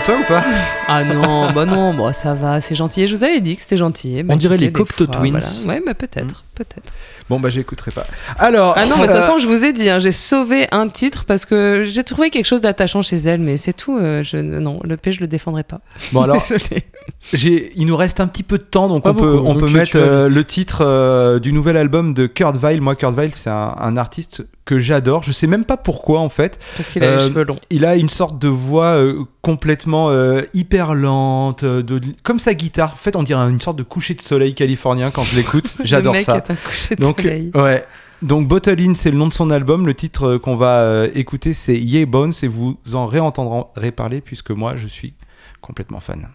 Toi 0.05 0.15
ou 0.19 0.23
pas? 0.23 0.43
Ah 0.87 1.03
non, 1.03 1.34
bah 1.55 1.65
non, 1.65 1.93
bon, 1.93 2.13
ça 2.13 2.33
va, 2.33 2.61
c'est 2.61 2.75
gentil. 2.75 3.01
Et 3.01 3.07
je 3.07 3.15
vous 3.15 3.23
avais 3.23 3.39
dit 3.41 3.55
que 3.55 3.61
c'était 3.61 3.77
gentil. 3.77 4.21
Bah, 4.23 4.33
On 4.35 4.37
dirait 4.37 4.57
les 4.57 4.71
Cocteau 4.71 5.07
Twins. 5.07 5.31
voilà. 5.65 5.79
Ouais, 5.79 5.83
bah 5.85 5.93
peut-être, 5.95 6.43
peut-être. 6.53 6.93
Bon, 7.27 7.39
bah 7.39 7.49
j'écouterai 7.49 7.89
pas. 7.91 8.05
Alors. 8.37 8.73
Ah 8.77 8.85
non, 8.85 8.97
mais 8.97 9.03
de 9.03 9.07
toute 9.07 9.15
euh, 9.15 9.21
façon, 9.21 9.39
je 9.39 9.47
vous 9.47 9.65
ai 9.65 9.73
dit, 9.73 9.89
hein, 9.89 9.97
j'ai 9.97 10.11
sauvé 10.11 10.67
un 10.71 10.87
titre 10.89 11.25
parce 11.25 11.45
que 11.45 11.85
j'ai 11.89 12.03
trouvé 12.03 12.29
quelque 12.29 12.45
chose 12.45 12.61
d'attachant 12.61 13.01
chez 13.01 13.15
elle, 13.17 13.39
mais 13.41 13.57
c'est 13.57 13.73
tout. 13.73 13.97
euh, 13.97 14.21
je, 14.21 14.37
non, 14.37 14.77
le 14.83 14.95
P, 14.95 15.11
je 15.11 15.21
le 15.21 15.27
défendrai 15.27 15.63
pas. 15.63 15.79
Bon 16.11 16.21
alors, 16.21 16.43
il 17.33 17.85
nous 17.87 17.97
reste 17.97 18.19
un 18.19 18.27
petit 18.27 18.43
peu 18.43 18.57
de 18.57 18.63
temps, 18.63 18.87
donc 18.87 19.03
Pas 19.03 19.11
on 19.11 19.15
peut, 19.15 19.33
on 19.39 19.53
donc 19.53 19.59
peut 19.59 19.69
mettre 19.69 19.95
euh, 19.97 20.27
le 20.27 20.43
titre 20.43 20.83
euh, 20.85 21.39
du 21.39 21.51
nouvel 21.51 21.77
album 21.77 22.13
de 22.13 22.27
Kurt 22.27 22.57
Weill. 22.61 22.81
Moi, 22.81 22.95
Kurt 22.95 23.15
Weill, 23.15 23.33
c'est 23.33 23.49
un, 23.49 23.75
un 23.79 23.97
artiste 23.97 24.43
que 24.65 24.79
j'adore. 24.79 25.21
Je 25.23 25.31
sais 25.31 25.45
même 25.47 25.63
pas 25.63 25.77
pourquoi 25.77 26.19
en 26.21 26.29
fait. 26.29 26.59
Parce 26.77 26.89
qu'il 26.89 27.03
a 27.03 27.07
Euh, 27.07 27.17
les 27.17 27.23
cheveux 27.23 27.43
longs. 27.43 27.57
Il 27.69 27.85
a 27.85 27.95
une 27.95 28.09
sorte 28.09 28.39
de 28.39 28.47
voix 28.47 28.95
euh, 28.95 29.23
complètement 29.43 30.09
euh, 30.09 30.41
hyper 30.55 30.95
lente, 30.95 31.44
euh, 31.63 31.81
de, 31.83 32.01
comme 32.23 32.39
sa 32.39 32.53
guitare. 32.53 32.93
En 32.93 32.95
fait, 32.97 33.15
on 33.15 33.23
dirait 33.23 33.49
une 33.49 33.61
sorte 33.61 33.77
de 33.77 33.83
coucher 33.83 34.13
de 34.13 34.21
soleil 34.21 34.53
californien 34.53 35.11
quand 35.11 35.23
je 35.23 35.35
l'écoute. 35.35 35.75
J'adore 35.83 36.15
ça. 36.17 36.37
est 36.37 36.51
un 36.51 36.55
coucher 36.55 36.95
de 36.95 37.01
Donc, 37.01 37.21
soleil. 37.21 37.51
ouais. 37.53 37.85
Donc, 38.21 38.47
Bottle 38.47 38.79
In, 38.79 38.93
c'est 38.93 39.11
le 39.11 39.17
nom 39.17 39.27
de 39.27 39.33
son 39.33 39.49
album. 39.51 39.85
Le 39.85 39.93
titre 39.93 40.27
euh, 40.35 40.39
qu'on 40.39 40.55
va 40.55 40.79
euh, 40.81 41.09
écouter, 41.15 41.53
c'est 41.53 41.75
Yeah 41.77 42.05
Bones, 42.05 42.33
et 42.43 42.47
vous 42.47 42.77
en 42.93 43.05
réentendrez 43.05 43.91
parler 43.91 44.21
puisque 44.21 44.51
moi, 44.51 44.75
je 44.75 44.87
suis 44.87 45.13
complètement 45.61 45.99
fan. 45.99 46.27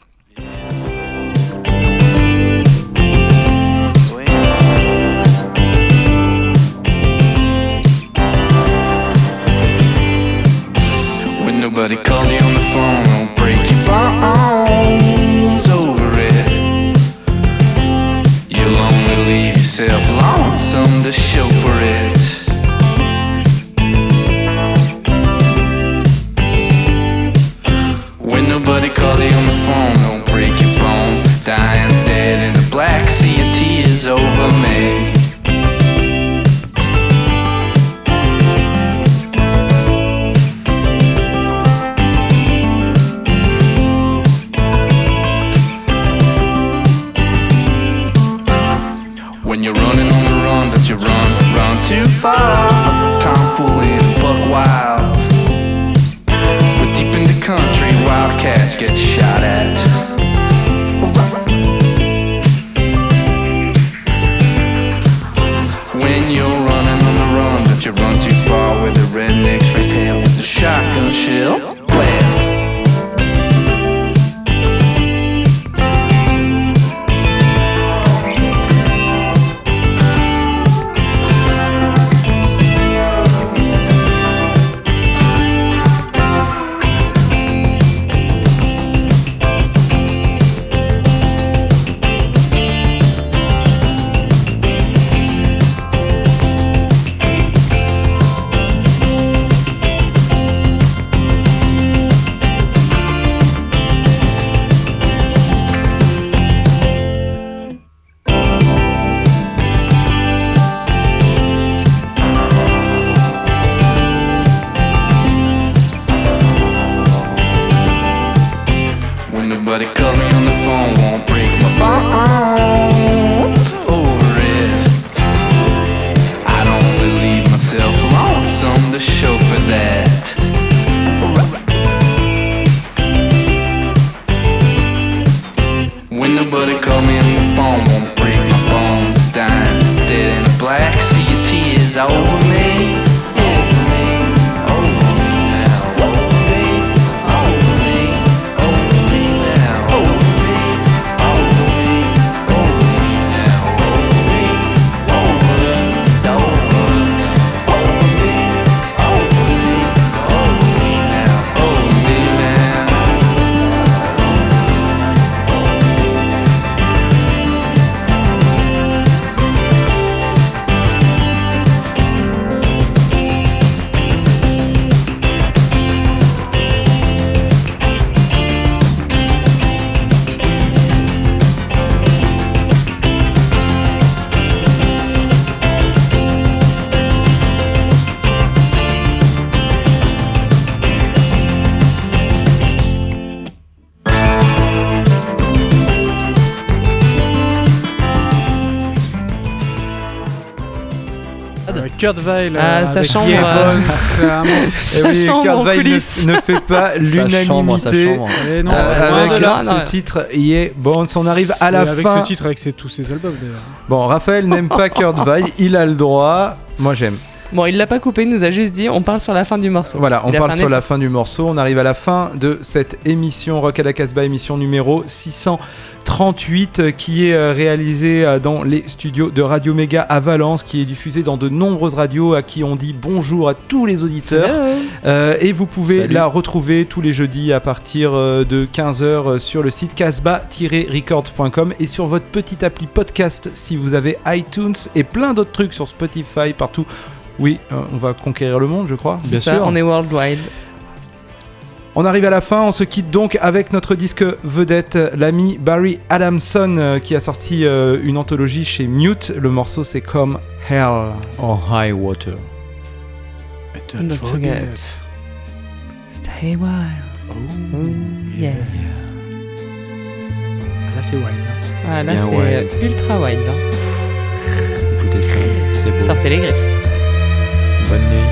When 11.45 11.61
nobody 11.61 11.97
calls 11.97 12.31
you 12.31 12.39
on 12.39 12.55
the 12.55 12.61
phone, 12.75 13.03
don't 13.05 13.35
break 13.37 13.57
your 13.71 13.87
bones 13.87 14.60
over 15.69 16.11
it. 16.15 16.97
You'll 18.49 18.77
only 18.77 19.17
leave 19.25 19.57
yourself 19.57 20.03
lonesome 20.09 21.03
to 21.03 21.13
show 21.13 21.49
for 21.49 21.73
it. 21.81 22.40
Far. 52.21 53.19
Tomfooly 53.19 53.89
and 53.89 54.15
buck 54.21 54.51
wild. 54.51 55.17
We're 56.79 56.95
deep 56.95 57.15
in 57.15 57.25
the 57.25 57.41
country, 57.43 57.89
wildcats 58.05 58.77
get 58.77 58.97
shot 58.97 59.43
at. 59.43 59.79
When 65.95 66.31
you're 66.31 66.47
running 66.47 67.01
on 67.09 67.15
the 67.23 67.29
run, 67.37 67.65
that 67.65 67.85
you 67.85 67.93
run 67.93 68.21
too 68.21 68.35
far 68.49 68.83
where 68.83 68.93
the 68.93 69.07
rednecks 69.17 69.75
raise 69.75 69.93
hell 69.93 70.21
with 70.21 70.37
the 70.37 70.43
shotgun 70.43 71.13
shell. 71.13 71.80
Kurt 202.01 202.19
Weill. 202.25 202.57
Ah, 202.59 202.79
euh, 202.81 202.87
sa 202.87 203.03
chambre, 203.03 203.29
euh, 203.31 203.81
Kurt 205.43 205.65
Weill 205.67 205.85
ne, 206.27 206.33
ne 206.33 206.35
fait 206.41 206.61
pas 206.61 206.97
l'unanimité 206.97 208.19
avec 208.49 208.65
de 208.65 209.43
là. 209.43 209.63
non, 209.65 209.79
ce 209.79 209.85
titre 209.85 210.27
Yeah 210.35 210.69
Bones. 210.77 211.07
On 211.17 211.27
arrive 211.27 211.55
à 211.61 211.71
la 211.71 211.85
Et 211.85 211.89
avec 211.89 212.07
fin. 212.07 212.21
ce 212.21 212.27
titre, 212.27 212.47
avec 212.47 212.59
ses- 212.59 212.73
tous 212.73 212.89
ses 212.89 213.11
albums 213.13 213.35
d'ailleurs. 213.41 213.61
Bon, 213.89 214.07
Raphaël 214.07 214.47
n'aime 214.49 214.69
pas 214.69 214.89
Kurt 214.89 215.19
Weill, 215.27 215.47
il 215.59 215.77
a 215.77 215.85
le 215.87 215.95
droit. 215.95 216.57
Moi 216.79 216.95
j'aime. 216.95 217.17
Bon, 217.53 217.67
il 217.67 217.77
l'a 217.77 217.89
pas 217.89 217.99
coupé, 217.99 218.23
il 218.23 218.29
nous 218.29 218.45
a 218.45 218.51
juste 218.51 218.73
dit 218.73 218.89
on 218.89 219.03
parle 219.03 219.19
sur 219.19 219.35
la 219.35 219.45
fin 219.45 219.59
du 219.59 219.71
morceau. 219.71 219.99
Voilà, 219.99 220.23
on 220.25 220.31
parle 220.31 220.57
sur 220.57 220.69
la 220.69 220.83
fin 220.83 220.99
du 220.99 221.09
morceau. 221.09 221.49
On 221.49 221.57
arrive 221.57 221.79
à 221.79 221.83
la 221.83 221.95
fin 221.95 222.31
de 222.39 222.59
cette 222.63 222.99
émission 223.05 223.61
Rock 223.61 223.81
à 223.81 223.83
la 223.83 223.93
Casbah, 223.93 224.25
émission 224.25 224.57
numéro 224.57 225.03
638, 225.05 226.79
euh, 226.79 226.91
qui 226.93 227.27
est 227.27 227.35
euh, 227.35 227.53
réalisée 227.53 228.25
euh, 228.25 228.39
dans 228.39 228.63
les 228.63 228.85
studios 228.87 229.31
de 229.31 229.43
Radio 229.43 229.75
Méga 229.75 230.03
à 230.03 230.21
Valence, 230.21 230.63
qui 230.63 230.81
est 230.81 230.85
diffusée 230.85 231.25
dans 231.25 231.37
de 231.37 231.49
nombreuses 231.49 231.95
radios, 231.95 232.35
à 232.35 232.43
qui 232.43 232.63
on 232.63 232.77
dit 232.77 232.95
bonjour 232.95 233.49
à 233.49 233.55
tous 233.55 233.85
les 233.85 234.05
auditeurs. 234.05 234.51
Euh, 235.05 235.35
et 235.41 235.51
vous 235.51 235.67
pouvez 235.67 236.03
Salut. 236.03 236.15
la 236.15 236.27
retrouver 236.27 236.85
tous 236.85 237.01
les 237.01 237.13
jeudis 237.13 237.53
à 237.53 237.59
partir 237.59 238.13
de 238.13 238.69
15h 238.73 239.41
sur 239.41 239.65
le 239.65 239.71
site 239.71 239.97
casbah-records.com 239.97 241.75
et 241.81 241.87
sur 241.89 242.07
votre 242.07 242.27
petite 242.27 242.63
appli 242.63 242.87
podcast 242.87 243.51
si 243.55 243.77
vous 243.77 243.95
avez 243.95 244.19
iTunes 244.27 244.75
et 244.95 245.03
plein 245.03 245.35
d'autres 245.35 245.53
trucs 245.53 245.75
sur 245.75 245.89
Spotify 245.89 246.53
partout. 246.57 246.87
Oui, 247.41 247.59
euh, 247.73 247.81
on 247.93 247.97
va 247.97 248.13
conquérir 248.13 248.59
le 248.61 248.67
monde, 248.69 248.87
je 248.89 248.95
crois. 248.95 249.19
C'est 249.25 249.31
Bien 249.33 249.41
ça, 249.41 249.55
sûr. 249.55 249.63
on 249.65 249.75
est 249.75 249.83
worldwide. 249.83 250.39
On 251.97 252.05
arrive 252.05 252.25
à 252.25 252.31
la 252.31 252.41
fin, 252.41 252.63
on 252.63 252.71
se 252.71 252.85
quitte 252.85 253.11
donc 253.11 253.37
avec 253.41 253.73
notre 253.73 253.97
disque 253.97 254.25
vedette, 254.45 254.97
l'ami 255.17 255.59
Barry 255.59 255.99
Adamson, 256.09 256.77
euh, 256.79 256.99
qui 257.01 257.17
a 257.17 257.21
sorti 257.21 257.65
euh, 257.65 257.99
une 258.05 258.17
anthologie 258.17 258.65
chez 258.65 258.87
Mute. 258.87 259.33
Le 259.37 259.49
morceau 259.51 259.83
c'est 259.83 260.01
comme 260.01 260.39
Hell. 260.69 261.15
En 261.39 261.59
high 261.73 261.93
water. 261.93 262.35
Don't 263.93 264.09
forget. 264.13 264.69
Stay 266.13 266.55
wild. 266.55 266.61
Oh, 267.29 267.35
yeah. 268.39 268.53
Ah, 270.93 270.97
Là, 270.97 271.03
c'est 271.03 271.17
wild. 271.17 271.27
hein. 271.27 271.89
Ah, 271.91 272.03
là, 272.05 272.13
c'est 272.71 272.83
ultra 272.85 273.19
wild. 273.21 273.41
hein. 273.49 273.53
Écoutez 275.03 275.23
ça, 275.25 275.35
c'est 275.73 275.91
beau. 275.91 276.05
Sortez 276.07 276.29
les 276.29 276.37
griffes. 276.37 276.90
Bonne 277.91 278.09
nuit. 278.09 278.31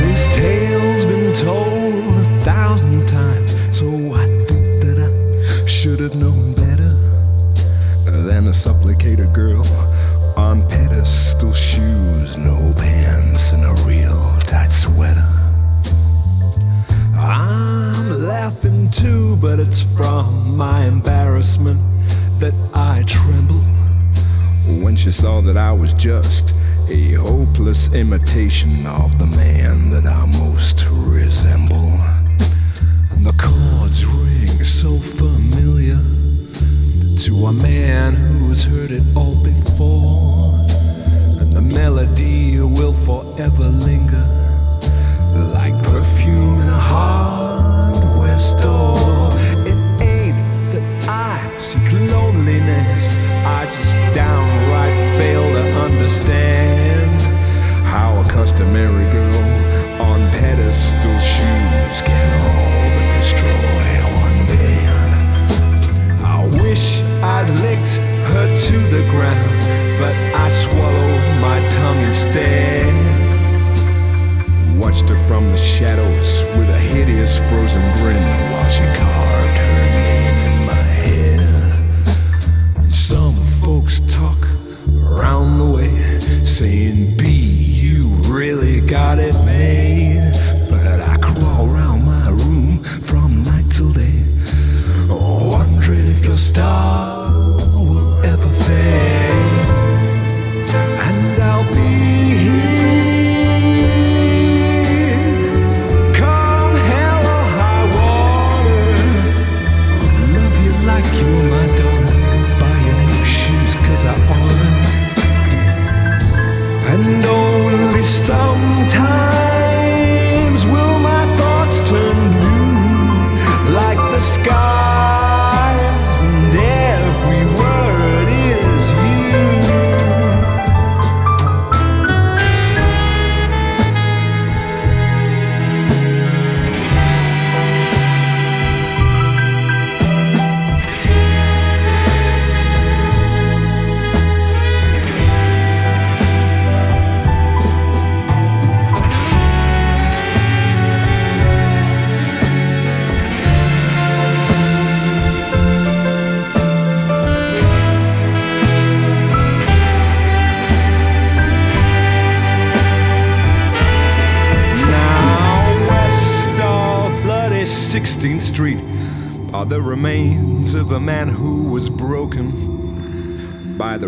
This 0.00 0.26
tale's 0.34 1.06
been 1.06 1.32
told 1.32 2.16
a 2.16 2.40
thousand 2.40 3.06
times, 3.06 3.52
so 3.76 3.86
I 4.14 4.26
think 4.48 4.82
that 4.82 4.98
I 4.98 5.66
should 5.66 6.00
have 6.00 6.16
known 6.16 6.54
better 6.54 6.96
than 8.04 8.46
to 8.46 8.52
supplicate 8.52 9.20
a 9.20 9.26
girl 9.26 9.64
on 10.36 10.68
pedestal 10.68 11.52
shoes, 11.52 12.36
no 12.36 12.74
pants, 12.76 13.52
and 13.52 13.62
a 13.62 13.74
real 13.86 14.36
tight 14.40 14.72
sweater. 14.72 15.28
I'm 17.16 18.26
laughing 18.26 18.90
too, 18.90 19.36
but 19.36 19.60
it's 19.60 19.84
from 19.84 20.56
my 20.56 20.84
embarrassment 20.84 21.93
that 22.40 22.54
I 22.74 23.02
tremble 23.06 23.62
when 24.82 24.96
she 24.96 25.10
saw 25.10 25.40
that 25.42 25.56
I 25.56 25.72
was 25.72 25.92
just 25.92 26.54
a 26.88 27.12
hopeless 27.12 27.92
imitation 27.92 28.86
of 28.86 29.18
the 29.18 29.26
man 29.26 29.90
that 29.90 30.06
I 30.06 30.26
most 30.26 30.86
resemble. 30.90 31.92
And 33.10 33.24
the 33.24 33.34
chords 33.38 34.04
ring 34.04 34.46
so 34.64 34.96
familiar 34.96 35.98
to 37.18 37.46
a 37.46 37.52
man 37.52 38.14
who's 38.14 38.64
heard 38.64 38.90
it 38.90 39.02
all 39.16 39.36
before. 39.42 40.58
And 41.40 41.52
the 41.52 41.62
melody 41.62 42.58
will 42.58 42.92
forever 42.92 43.68
linger 43.68 44.34
like 45.54 45.74
perfume 45.84 46.60
in 46.60 46.68
a 46.68 46.80
hardware 46.80 48.38
store. 48.38 49.23
I 51.34 51.58
seek 51.58 51.92
loneliness, 52.12 53.16
I 53.44 53.64
just 53.66 53.96
downright 54.14 54.94
fail 55.18 55.42
to 55.42 55.64
understand 55.86 57.20
how 57.82 58.20
a 58.20 58.24
customary 58.30 59.10
girl 59.10 59.44
on 60.00 60.20
pedestal 60.38 61.18
shoes 61.18 61.96
can 62.06 62.28
all 62.46 62.84
but 62.94 63.06
destroy 63.18 63.86
one 64.22 64.38
man. 64.46 65.08
I 66.22 66.44
wish 66.62 67.02
I'd 67.20 67.50
licked 67.66 67.96
her 68.30 68.46
to 68.68 68.76
the 68.94 69.02
ground, 69.10 69.60
but 69.98 70.14
I 70.38 70.48
swallowed 70.50 71.26
my 71.40 71.58
tongue 71.68 72.00
instead. 72.10 72.94
Watched 74.78 75.08
her 75.08 75.18
from 75.26 75.50
the 75.50 75.56
shadows 75.56 76.44
with 76.56 76.68
a 76.68 76.78
hideous 76.78 77.38
frozen 77.48 77.82
grin 77.96 78.22
while 78.52 78.68
she 78.68 78.84
carved 78.98 79.33
around 85.44 85.58
the 85.58 85.76
way 85.76 86.20
saying, 86.44 87.16
B, 87.16 87.28
you 87.28 88.06
really 88.32 88.80
got 88.80 89.18
it 89.18 89.34
made. 89.44 90.32
But 90.70 91.00
I 91.00 91.16
crawl 91.18 91.68
around 91.68 92.04
my 92.04 92.30
room 92.30 92.82
from 92.82 93.44
night 93.44 93.70
till 93.70 93.92
day, 93.92 94.22
wondering 95.08 96.06
if 96.06 96.24
your 96.26 96.36
star 96.36 97.30
will 97.74 98.22
ever 98.24 98.48
fade. 98.48 99.13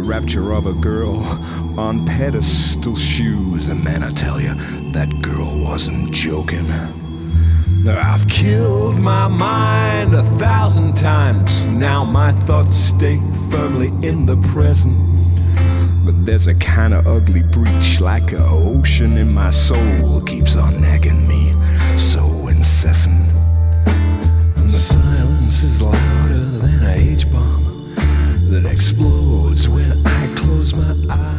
rapture 0.07 0.53
of 0.53 0.67
a 0.67 0.73
girl 0.75 1.19
on 1.79 2.07
pedestal 2.07 2.95
shoes. 2.95 3.69
And 3.69 3.83
man, 3.83 4.03
I 4.03 4.11
tell 4.11 4.41
you, 4.41 4.55
that 4.93 5.11
girl 5.21 5.59
wasn't 5.59 6.13
joking. 6.13 6.71
I've 7.89 8.27
killed 8.29 8.99
my 8.99 9.29
mind 9.29 10.15
a 10.15 10.23
thousand 10.39 10.97
times. 10.97 11.65
Now 11.65 12.05
my 12.05 12.33
thoughts 12.33 12.77
stay 12.77 13.21
firmly 13.51 13.89
in 14.07 14.27
the 14.27 14.37
present. 14.53 14.97
But 16.05 16.25
there's 16.25 16.47
a 16.47 16.55
kind 16.55 16.95
of 16.95 17.07
ugly 17.07 17.43
breach, 17.43 18.01
like 18.01 18.33
an 18.33 18.43
ocean 18.43 19.17
in 19.17 19.33
my 19.33 19.51
soul, 19.51 20.21
keeps 20.23 20.57
on 20.57 20.81
nagging 20.81 21.27
me 21.29 21.53
so 21.97 22.49
incessant. 22.49 23.29
And 24.57 24.71
the 24.71 24.79
silence 24.79 25.63
is 25.63 25.83
louder 25.83 26.35
than 26.35 26.85
a 26.85 26.95
H 26.95 27.31
bomb 27.31 27.95
that 28.51 28.67
explodes 28.71 29.16
close 29.57 29.69
when 29.69 30.07
I 30.07 30.35
close 30.35 30.75
my 30.75 30.95
eyes. 31.09 31.36